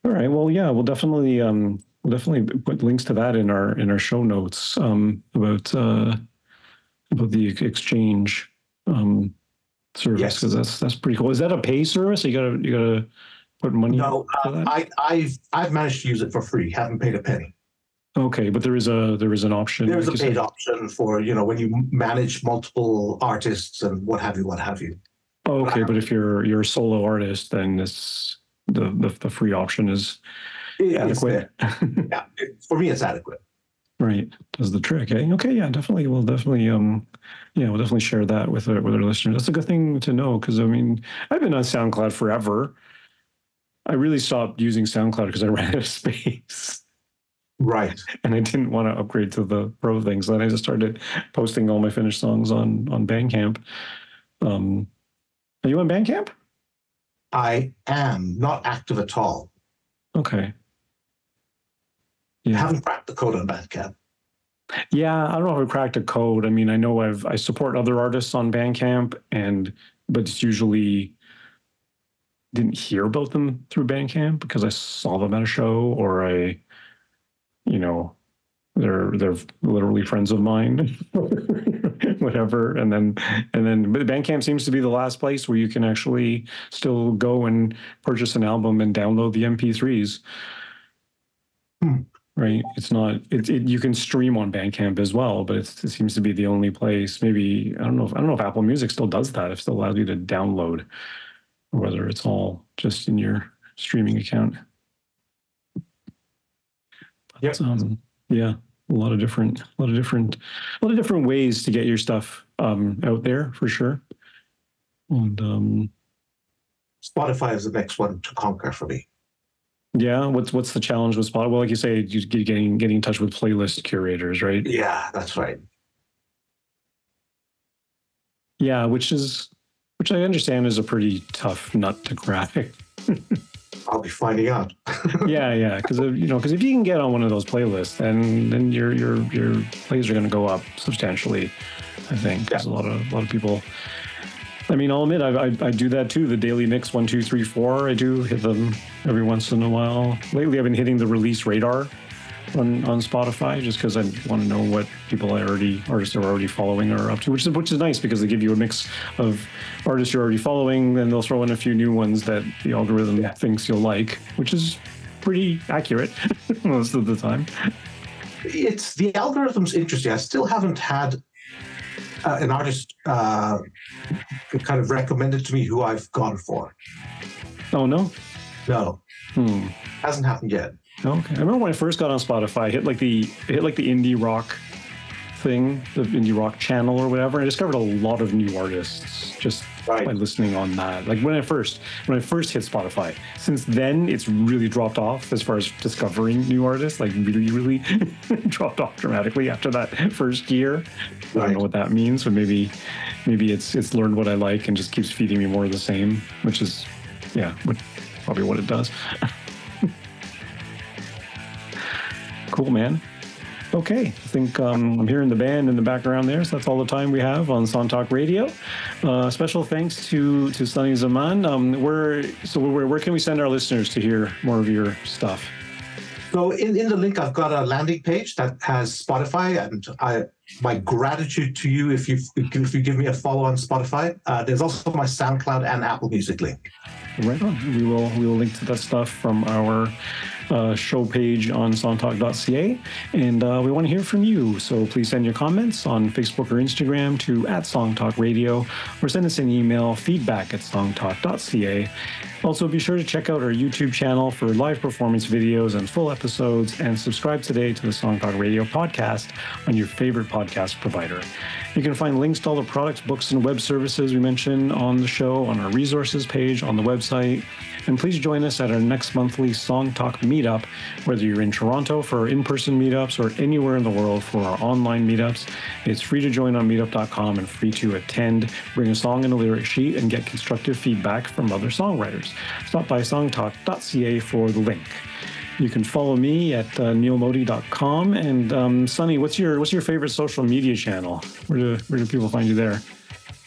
All 0.04 0.12
right. 0.12 0.30
Well, 0.30 0.50
yeah, 0.50 0.70
we'll 0.70 0.84
definitely 0.84 1.40
um 1.40 1.82
we'll 2.02 2.16
definitely 2.16 2.58
put 2.60 2.82
links 2.82 3.02
to 3.04 3.14
that 3.14 3.34
in 3.34 3.50
our 3.50 3.76
in 3.78 3.90
our 3.90 3.98
show 3.98 4.22
notes 4.22 4.76
um 4.78 5.22
about 5.34 5.74
uh 5.74 6.14
about 7.10 7.30
the 7.30 7.48
exchange 7.64 8.48
um 8.86 9.34
service 9.96 10.20
Yes. 10.20 10.34
because 10.36 10.54
that's 10.54 10.78
that's 10.78 10.94
pretty 10.94 11.16
cool. 11.16 11.30
Is 11.30 11.38
that 11.38 11.50
a 11.50 11.58
pay 11.58 11.82
service? 11.82 12.22
You 12.24 12.32
gotta 12.32 12.58
you 12.62 12.70
gotta 12.72 13.06
put 13.60 13.72
money 13.72 13.96
No, 13.96 14.26
uh. 14.44 14.62
I, 14.66 14.86
I've 14.98 15.36
I've 15.52 15.72
managed 15.72 16.02
to 16.02 16.08
use 16.08 16.22
it 16.22 16.30
for 16.30 16.42
free. 16.42 16.70
Haven't 16.70 17.00
paid 17.00 17.16
a 17.16 17.22
penny. 17.22 17.54
Okay, 18.16 18.48
but 18.48 18.62
there 18.62 18.76
is 18.76 18.88
a 18.88 19.16
there 19.18 19.32
is 19.34 19.44
an 19.44 19.52
option. 19.52 19.86
There's 19.86 20.08
a 20.08 20.12
like 20.12 20.20
you 20.20 20.26
paid 20.26 20.34
said. 20.34 20.38
option 20.38 20.88
for 20.88 21.20
you 21.20 21.34
know 21.34 21.44
when 21.44 21.58
you 21.58 21.70
manage 21.90 22.42
multiple 22.42 23.18
artists 23.20 23.82
and 23.82 24.06
what 24.06 24.20
have 24.20 24.36
you, 24.38 24.46
what 24.46 24.58
have 24.58 24.80
you. 24.80 24.98
Oh, 25.46 25.66
okay, 25.66 25.82
but 25.82 25.96
if 25.96 26.10
you're 26.10 26.44
you're 26.44 26.62
a 26.62 26.64
solo 26.64 27.04
artist, 27.04 27.50
then 27.50 27.76
this 27.76 28.38
the 28.68 28.90
the, 28.98 29.08
the 29.20 29.30
free 29.30 29.52
option 29.52 29.88
is 29.88 30.18
It- 30.80 30.96
adequate. 30.96 31.50
Yeah, 31.60 32.24
it- 32.38 32.56
for 32.66 32.78
me, 32.78 32.88
it's 32.88 33.02
adequate. 33.02 33.40
Right, 33.98 34.28
does 34.52 34.70
the 34.72 34.80
trick. 34.80 35.10
Eh? 35.10 35.26
Okay, 35.32 35.52
yeah, 35.52 35.70
definitely. 35.70 36.06
We'll 36.06 36.22
definitely, 36.22 36.68
um, 36.68 37.06
yeah, 37.54 37.68
we'll 37.70 37.78
definitely 37.78 38.00
share 38.00 38.26
that 38.26 38.48
with 38.50 38.68
our 38.68 38.80
with 38.80 38.94
our 38.94 39.02
listeners. 39.02 39.36
That's 39.36 39.48
a 39.48 39.52
good 39.52 39.64
thing 39.66 40.00
to 40.00 40.12
know 40.12 40.38
because 40.38 40.58
I 40.60 40.64
mean, 40.64 41.02
I've 41.30 41.40
been 41.40 41.54
on 41.54 41.62
SoundCloud 41.62 42.12
forever. 42.12 42.74
I 43.86 43.92
really 43.94 44.18
stopped 44.18 44.60
using 44.60 44.84
SoundCloud 44.84 45.26
because 45.26 45.42
I 45.42 45.46
ran 45.48 45.68
out 45.68 45.74
of 45.76 45.86
space 46.00 46.82
Right. 47.58 47.98
and 48.24 48.34
I 48.34 48.40
didn't 48.40 48.70
want 48.70 48.88
to 48.88 48.98
upgrade 49.00 49.32
to 49.32 49.44
the 49.44 49.68
pro 49.80 50.00
things. 50.00 50.26
Then 50.26 50.42
I 50.42 50.48
just 50.48 50.62
started 50.64 51.00
posting 51.32 51.70
all 51.70 51.78
my 51.78 51.90
finished 51.90 52.20
songs 52.20 52.50
on 52.50 52.88
on 52.92 53.06
Bandcamp. 53.06 53.58
Um, 54.42 54.86
are 55.64 55.70
you 55.70 55.80
on 55.80 55.88
Bandcamp? 55.88 56.28
I 57.32 57.72
am 57.86 58.38
not 58.38 58.64
active 58.66 58.98
at 58.98 59.16
all. 59.16 59.50
Okay. 60.14 60.44
I 60.46 60.54
Yeah. 62.44 62.58
haven't 62.58 62.82
cracked 62.84 63.08
the 63.08 63.14
code 63.14 63.34
on 63.34 63.46
Bandcamp. 63.46 63.94
Yeah, 64.92 65.26
I 65.28 65.32
don't 65.32 65.44
know 65.44 65.60
if 65.60 65.68
I 65.68 65.70
cracked 65.70 65.96
a 65.96 66.02
code. 66.02 66.44
I 66.44 66.50
mean, 66.50 66.68
I 66.70 66.76
know 66.76 67.00
I've 67.00 67.24
I 67.24 67.36
support 67.36 67.76
other 67.76 68.00
artists 68.00 68.34
on 68.34 68.50
Bandcamp, 68.52 69.14
and 69.32 69.72
but 70.08 70.22
it's 70.22 70.42
usually 70.42 71.14
didn't 72.54 72.78
hear 72.78 73.04
about 73.04 73.30
them 73.32 73.64
through 73.70 73.86
Bandcamp 73.86 74.40
because 74.40 74.64
I 74.64 74.70
saw 74.70 75.18
them 75.18 75.34
at 75.34 75.42
a 75.42 75.46
show 75.46 75.94
or 75.98 76.24
I, 76.26 76.58
you 77.66 77.78
know, 77.78 78.14
they're 78.76 79.10
they're 79.16 79.36
literally 79.62 80.04
friends 80.04 80.30
of 80.30 80.40
mine, 80.40 80.96
whatever. 82.18 82.76
And 82.76 82.92
then 82.92 83.14
and 83.54 83.66
then 83.66 83.92
but 83.92 84.06
Bandcamp 84.06 84.44
seems 84.44 84.64
to 84.66 84.70
be 84.70 84.80
the 84.80 84.88
last 84.88 85.18
place 85.18 85.48
where 85.48 85.58
you 85.58 85.68
can 85.68 85.82
actually 85.82 86.46
still 86.70 87.12
go 87.12 87.46
and 87.46 87.74
purchase 88.02 88.36
an 88.36 88.44
album 88.44 88.80
and 88.80 88.94
download 88.94 89.32
the 89.32 89.44
MP3s. 89.44 90.20
Hmm. 91.82 92.02
Right. 92.38 92.62
It's 92.76 92.92
not. 92.92 93.14
It, 93.30 93.48
it 93.48 93.62
you 93.62 93.78
can 93.78 93.94
stream 93.94 94.36
on 94.36 94.52
Bandcamp 94.52 94.98
as 94.98 95.14
well, 95.14 95.42
but 95.42 95.56
it's, 95.56 95.82
it 95.82 95.88
seems 95.88 96.12
to 96.14 96.20
be 96.20 96.32
the 96.32 96.46
only 96.46 96.70
place. 96.70 97.22
Maybe 97.22 97.74
I 97.80 97.84
don't 97.84 97.96
know. 97.96 98.04
If, 98.04 98.12
I 98.12 98.18
don't 98.18 98.26
know 98.26 98.34
if 98.34 98.40
Apple 98.40 98.60
Music 98.60 98.90
still 98.90 99.06
does 99.06 99.32
that. 99.32 99.50
If 99.50 99.58
it 99.58 99.62
still 99.62 99.74
allows 99.74 99.96
you 99.96 100.04
to 100.04 100.16
download, 100.16 100.84
or 101.72 101.80
whether 101.80 102.06
it's 102.06 102.26
all 102.26 102.62
just 102.76 103.08
in 103.08 103.16
your 103.16 103.50
streaming 103.76 104.18
account. 104.18 104.54
But, 107.40 107.58
Yep. 107.58 107.68
um, 107.68 107.98
yeah, 108.28 108.54
a 108.90 108.94
lot 108.94 109.12
of 109.12 109.18
different, 109.18 109.60
a 109.60 109.66
lot 109.78 109.88
of 109.88 109.94
different, 109.94 110.36
a 110.80 110.84
lot 110.86 110.90
of 110.92 110.96
different 110.96 111.26
ways 111.26 111.62
to 111.64 111.70
get 111.70 111.86
your 111.86 111.98
stuff 111.98 112.44
um, 112.58 113.00
out 113.04 113.22
there 113.22 113.52
for 113.52 113.68
sure. 113.68 114.00
And 115.10 115.40
um, 115.40 115.90
Spotify 117.04 117.54
is 117.54 117.64
the 117.64 117.70
next 117.70 117.98
one 117.98 118.20
to 118.22 118.34
conquer 118.34 118.72
for 118.72 118.86
me. 118.86 119.06
yeah, 119.96 120.26
what's 120.26 120.52
what's 120.52 120.72
the 120.72 120.80
challenge 120.80 121.16
with 121.16 121.30
Spotify? 121.32 121.50
Well, 121.50 121.60
like 121.60 121.70
you 121.70 121.76
say, 121.76 122.00
you 122.00 122.26
get 122.26 122.44
getting 122.46 122.78
getting 122.78 122.96
in 122.96 123.02
touch 123.02 123.20
with 123.20 123.32
playlist 123.32 123.84
curators, 123.84 124.42
right? 124.42 124.66
Yeah, 124.66 125.10
that's 125.14 125.36
right. 125.36 125.58
Yeah, 128.58 128.86
which 128.86 129.12
is 129.12 129.48
which 129.98 130.10
I 130.12 130.22
understand 130.22 130.66
is 130.66 130.78
a 130.78 130.82
pretty 130.82 131.20
tough 131.32 131.74
nut 131.74 132.04
to 132.06 132.14
crack. 132.14 132.54
I'll 133.88 134.00
be 134.00 134.08
finding 134.08 134.48
out. 134.48 134.72
yeah, 135.26 135.52
yeah, 135.52 135.76
because 135.76 135.98
you 135.98 136.26
know, 136.26 136.36
because 136.36 136.52
if 136.52 136.62
you 136.62 136.72
can 136.72 136.82
get 136.82 137.00
on 137.00 137.12
one 137.12 137.22
of 137.22 137.30
those 137.30 137.44
playlists, 137.44 137.96
then 137.96 138.50
then 138.50 138.72
your 138.72 138.92
your 138.92 139.16
your 139.32 139.62
plays 139.88 140.10
are 140.10 140.12
going 140.12 140.24
to 140.24 140.30
go 140.30 140.46
up 140.46 140.62
substantially 140.76 141.50
I 142.10 142.16
think 142.16 142.48
there's 142.48 142.66
a 142.66 142.70
lot 142.70 142.84
of 142.84 143.00
a 143.12 143.14
lot 143.14 143.24
of 143.24 143.28
people. 143.28 143.62
I 144.68 144.74
mean, 144.74 144.90
I'll 144.90 145.04
admit, 145.04 145.22
I, 145.22 145.28
I, 145.28 145.68
I 145.68 145.70
do 145.70 145.88
that 145.90 146.10
too. 146.10 146.26
The 146.26 146.36
daily 146.36 146.66
mix 146.66 146.92
one, 146.92 147.06
two, 147.06 147.22
three, 147.22 147.44
four. 147.44 147.88
I 147.88 147.94
do 147.94 148.22
hit 148.24 148.42
them 148.42 148.74
every 149.04 149.22
once 149.22 149.52
in 149.52 149.62
a 149.62 149.68
while. 149.68 150.18
Lately, 150.32 150.58
I've 150.58 150.64
been 150.64 150.74
hitting 150.74 150.96
the 150.96 151.06
release 151.06 151.46
radar 151.46 151.88
on, 152.54 152.84
on 152.84 153.00
Spotify 153.00 153.60
just 153.60 153.78
because 153.78 153.96
I 153.96 154.02
want 154.28 154.42
to 154.42 154.48
know 154.48 154.62
what 154.62 154.86
people 155.08 155.34
I 155.34 155.42
already 155.42 155.82
artists 155.88 156.14
are 156.16 156.22
already 156.22 156.46
following 156.46 156.92
are 156.92 157.10
up 157.10 157.20
to, 157.20 157.32
which 157.32 157.42
is 157.46 157.50
which 157.50 157.72
is 157.72 157.78
nice 157.78 157.98
because 157.98 158.20
they 158.20 158.26
give 158.26 158.42
you 158.42 158.52
a 158.52 158.56
mix 158.56 158.88
of 159.18 159.40
artists 159.84 160.14
you're 160.14 160.22
already 160.22 160.36
following. 160.38 160.94
Then 160.94 161.08
they'll 161.10 161.22
throw 161.22 161.42
in 161.42 161.50
a 161.50 161.56
few 161.56 161.74
new 161.74 161.92
ones 161.92 162.22
that 162.24 162.44
the 162.62 162.72
algorithm 162.72 163.20
Yeah. 163.20 163.32
thinks 163.34 163.68
you'll 163.68 163.78
like, 163.80 164.18
which 164.36 164.54
is 164.54 164.78
pretty 165.20 165.60
accurate 165.68 166.10
most 166.64 166.94
of 166.94 167.04
the 167.06 167.16
time. 167.16 167.46
It's 168.44 168.94
the 168.94 169.14
algorithm's 169.16 169.74
interesting. 169.74 170.12
I 170.12 170.18
still 170.18 170.46
haven't 170.46 170.78
had 170.78 171.16
uh, 172.24 172.38
an 172.40 172.50
artist 172.50 172.94
uh, 173.06 173.58
kind 174.62 174.80
of 174.80 174.90
recommended 174.90 175.44
to 175.46 175.52
me 175.54 175.64
who 175.64 175.82
I've 175.82 176.10
gone 176.12 176.36
for. 176.36 176.74
Oh 177.72 177.86
no. 177.86 178.10
No, 178.68 179.00
Hmm. 179.34 179.66
hasn't 180.02 180.26
happened 180.26 180.50
yet. 180.52 180.72
Okay. 181.04 181.34
I 181.34 181.38
remember 181.38 181.58
when 181.58 181.70
I 181.70 181.74
first 181.74 181.98
got 181.98 182.10
on 182.10 182.18
Spotify, 182.18 182.62
I 182.62 182.70
hit 182.70 182.84
like 182.84 182.98
the 182.98 183.28
I 183.48 183.52
hit 183.52 183.62
like 183.64 183.76
the 183.76 183.88
indie 183.88 184.20
rock 184.20 184.56
thing, 185.38 185.82
the 185.94 186.02
indie 186.02 186.36
rock 186.36 186.58
channel 186.58 186.98
or 186.98 187.08
whatever, 187.08 187.38
and 187.38 187.42
I 187.42 187.44
discovered 187.44 187.74
a 187.74 187.78
lot 187.78 188.20
of 188.20 188.32
new 188.34 188.56
artists 188.58 189.36
just 189.38 189.64
Right. 189.86 190.04
by 190.04 190.12
listening 190.14 190.56
on 190.56 190.74
that. 190.74 191.06
Like 191.06 191.20
when 191.20 191.36
I 191.36 191.40
first 191.42 191.78
when 192.06 192.18
I 192.18 192.20
first 192.20 192.50
hit 192.52 192.64
Spotify. 192.64 193.14
Since 193.38 193.66
then, 193.66 194.08
it's 194.08 194.28
really 194.28 194.68
dropped 194.68 194.98
off 194.98 195.32
as 195.32 195.42
far 195.42 195.58
as 195.58 195.70
discovering 195.80 196.40
new 196.48 196.64
artists. 196.64 196.98
Like 196.98 197.12
really, 197.14 197.52
really 197.52 197.78
dropped 198.48 198.80
off 198.80 198.96
dramatically 198.96 199.48
after 199.48 199.70
that 199.70 200.12
first 200.12 200.50
year. 200.50 200.82
I 201.36 201.38
don't 201.38 201.52
know 201.52 201.60
what 201.60 201.70
that 201.70 201.92
means, 201.92 202.24
but 202.24 202.32
maybe 202.32 202.68
maybe 203.26 203.52
it's 203.52 203.76
it's 203.76 203.94
learned 203.94 204.16
what 204.16 204.26
I 204.26 204.34
like 204.34 204.66
and 204.66 204.76
just 204.76 204.90
keeps 204.90 205.08
feeding 205.12 205.38
me 205.38 205.46
more 205.46 205.64
of 205.66 205.70
the 205.70 205.78
same, 205.78 206.20
which 206.42 206.62
is 206.62 206.84
yeah, 207.36 207.54
probably 208.24 208.42
what 208.42 208.58
it 208.58 208.66
does. 208.66 208.90
cool, 212.50 212.70
man. 212.70 213.00
Okay, 213.74 214.06
I 214.06 214.10
think 214.10 214.60
um, 214.60 215.00
I'm 215.00 215.08
hearing 215.08 215.28
the 215.28 215.34
band 215.34 215.68
in 215.68 215.76
the 215.76 215.82
background 215.82 216.28
there, 216.28 216.44
so 216.44 216.56
that's 216.56 216.68
all 216.68 216.78
the 216.78 216.86
time 216.86 217.10
we 217.10 217.20
have 217.20 217.50
on 217.50 217.66
Song 217.66 217.88
Talk 217.88 218.12
Radio. 218.12 218.50
Uh, 219.02 219.28
special 219.28 219.64
thanks 219.64 220.06
to 220.08 220.50
to 220.52 220.64
Sunny 220.64 220.94
Zaman. 220.94 221.44
Um, 221.44 221.82
where 221.82 222.22
so 222.44 222.60
where, 222.60 222.86
where 222.86 223.00
can 223.00 223.12
we 223.12 223.18
send 223.18 223.40
our 223.40 223.48
listeners 223.48 223.88
to 223.90 224.00
hear 224.00 224.32
more 224.42 224.60
of 224.60 224.68
your 224.68 224.96
stuff? 225.04 225.44
So 226.32 226.50
in, 226.50 226.76
in 226.76 226.88
the 226.88 226.96
link, 226.96 227.18
I've 227.18 227.32
got 227.32 227.52
a 227.52 227.64
landing 227.64 228.02
page 228.02 228.34
that 228.36 228.56
has 228.62 229.02
Spotify, 229.02 229.62
and 229.62 229.84
I 230.00 230.24
my 230.60 230.78
gratitude 230.78 231.56
to 231.56 231.68
you 231.68 231.90
if 231.90 232.08
you 232.08 232.18
if 232.36 232.72
you 232.72 232.82
give 232.82 232.96
me 232.96 233.06
a 233.06 233.12
follow 233.12 233.42
on 233.42 233.56
Spotify. 233.56 234.18
Uh, 234.26 234.44
there's 234.44 234.62
also 234.62 234.92
my 234.92 235.06
SoundCloud 235.06 235.68
and 235.68 235.82
Apple 235.84 236.08
Music 236.08 236.40
link. 236.40 236.70
Right 237.22 237.42
on. 237.42 237.56
We 237.76 237.84
will 237.84 238.10
we 238.18 238.26
will 238.26 238.36
link 238.36 238.56
to 238.58 238.64
that 238.66 238.78
stuff 238.78 239.08
from 239.08 239.44
our 239.44 239.92
uh, 240.50 240.74
show 240.74 241.04
page 241.04 241.50
on 241.50 241.72
songtalk.ca, 241.72 242.80
and 243.12 243.44
uh, 243.44 243.60
we 243.64 243.70
want 243.70 243.86
to 243.86 243.88
hear 243.88 244.02
from 244.02 244.24
you. 244.24 244.58
So 244.58 244.86
please 244.86 245.08
send 245.08 245.24
your 245.24 245.34
comments 245.34 245.86
on 245.86 246.10
Facebook 246.10 246.50
or 246.50 246.56
Instagram 246.56 247.18
to 247.20 247.46
at 247.48 247.64
Songtalk 247.64 248.18
Radio, 248.18 248.66
or 249.02 249.08
send 249.08 249.26
us 249.26 249.38
an 249.38 249.50
email 249.50 249.94
feedback 249.94 250.54
at 250.54 250.60
songtalk.ca. 250.60 251.90
Also, 252.44 252.68
be 252.68 252.78
sure 252.78 252.96
to 252.96 253.04
check 253.04 253.28
out 253.28 253.42
our 253.42 253.52
YouTube 253.52 253.92
channel 253.92 254.30
for 254.30 254.48
live 254.48 254.80
performance 254.80 255.26
videos 255.26 255.74
and 255.74 255.88
full 255.88 256.10
episodes, 256.10 256.80
and 256.80 256.98
subscribe 256.98 257.42
today 257.42 257.72
to 257.72 257.82
the 257.82 257.92
Song 257.92 258.20
Talk 258.20 258.34
Radio 258.36 258.64
podcast 258.64 259.32
on 259.66 259.76
your 259.76 259.86
favorite 259.86 260.28
podcast 260.28 260.80
provider. 260.80 261.22
You 261.74 261.82
can 261.82 261.94
find 261.94 262.20
links 262.20 262.38
to 262.40 262.50
all 262.50 262.56
the 262.56 262.62
products, 262.62 263.00
books, 263.00 263.32
and 263.32 263.44
web 263.44 263.60
services 263.60 264.14
we 264.14 264.20
mentioned 264.20 264.72
on 264.72 264.96
the 264.98 265.08
show 265.08 265.44
on 265.46 265.58
our 265.60 265.70
resources 265.70 266.26
page 266.26 266.62
on 266.62 266.76
the 266.76 266.82
website. 266.82 267.44
And 267.86 267.98
please 267.98 268.18
join 268.18 268.42
us 268.44 268.60
at 268.60 268.70
our 268.70 268.80
next 268.80 269.14
monthly 269.14 269.52
Song 269.52 269.92
Talk 269.92 270.18
meetup, 270.20 270.64
whether 271.04 271.22
you're 271.22 271.42
in 271.42 271.52
Toronto 271.52 272.02
for 272.02 272.28
in 272.28 272.42
person 272.42 272.80
meetups 272.80 273.18
or 273.18 273.40
anywhere 273.40 273.76
in 273.76 273.84
the 273.84 273.90
world 273.90 274.24
for 274.24 274.42
our 274.42 274.58
online 274.60 275.08
meetups. 275.08 275.48
It's 275.84 276.00
free 276.00 276.20
to 276.20 276.30
join 276.30 276.56
on 276.56 276.68
meetup.com 276.68 277.38
and 277.38 277.48
free 277.48 277.70
to 277.72 277.94
attend. 277.94 278.52
Bring 278.74 278.90
a 278.90 278.94
song 278.94 279.24
and 279.24 279.32
a 279.32 279.36
lyric 279.36 279.64
sheet 279.64 279.96
and 279.96 280.10
get 280.10 280.26
constructive 280.26 280.76
feedback 280.76 281.28
from 281.28 281.52
other 281.52 281.68
songwriters. 281.68 282.32
Stop 282.66 282.88
by 282.88 283.00
songtalk.ca 283.00 284.20
for 284.20 284.50
the 284.50 284.60
link. 284.60 284.82
You 285.58 285.70
can 285.70 285.84
follow 285.84 286.16
me 286.16 286.54
at 286.54 286.66
uh, 286.78 286.92
neilmodi.com. 286.92 288.14
And 288.14 288.52
um, 288.52 288.86
Sunny, 288.86 289.16
what's 289.16 289.38
your 289.38 289.58
what's 289.58 289.72
your 289.72 289.80
favorite 289.80 290.10
social 290.10 290.44
media 290.44 290.76
channel? 290.76 291.22
Where 291.46 291.58
do 291.58 291.78
where 291.88 291.98
do 291.98 292.06
people 292.06 292.28
find 292.28 292.46
you 292.46 292.54
there? 292.54 292.82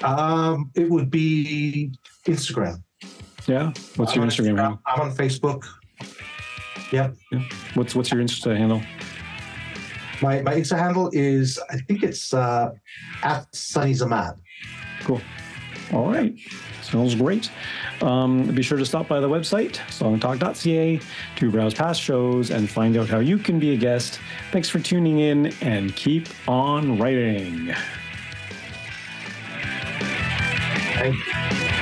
Um, 0.02 0.71
it 0.75 0.89
would 0.89 1.12
be 1.12 1.93
Instagram. 2.25 2.82
Yeah, 3.49 3.73
what's 3.95 4.13
your 4.13 4.23
I'm 4.23 4.29
on 4.29 4.35
Instagram 4.35 4.57
handle? 4.57 4.79
I'm 4.85 5.01
on 5.01 5.12
Facebook. 5.12 5.65
Yeah. 6.91 7.09
yeah. 7.31 7.41
What's 7.73 7.95
what's 7.95 8.12
your 8.12 8.21
Insta 8.21 8.55
handle? 8.55 8.81
My 10.21 10.43
my 10.43 10.53
Insta 10.53 10.77
handle 10.77 11.09
is 11.13 11.59
I 11.71 11.77
think 11.77 12.03
it's 12.03 12.31
uh, 12.31 12.69
at 13.23 13.53
Sunny 13.55 13.95
Zaman. 13.95 14.35
Cool. 15.01 15.19
All 15.93 16.12
right. 16.12 16.38
Sounds 16.83 17.15
great. 17.15 17.49
Um, 18.01 18.43
be 18.53 18.62
sure 18.62 18.77
to 18.77 18.85
stop 18.85 19.07
by 19.07 19.19
the 19.19 19.27
website, 19.27 19.77
songtalk.ca, 19.89 20.99
to 21.35 21.51
browse 21.51 21.73
past 21.73 22.01
shows 22.01 22.51
and 22.51 22.69
find 22.69 22.97
out 22.97 23.09
how 23.09 23.19
you 23.19 23.39
can 23.39 23.59
be 23.59 23.73
a 23.73 23.77
guest. 23.77 24.19
Thanks 24.51 24.69
for 24.69 24.79
tuning 24.79 25.19
in 25.19 25.53
and 25.62 25.95
keep 25.95 26.27
on 26.47 26.99
writing. 26.99 27.73
Thank 30.93 31.15
you. 31.15 31.78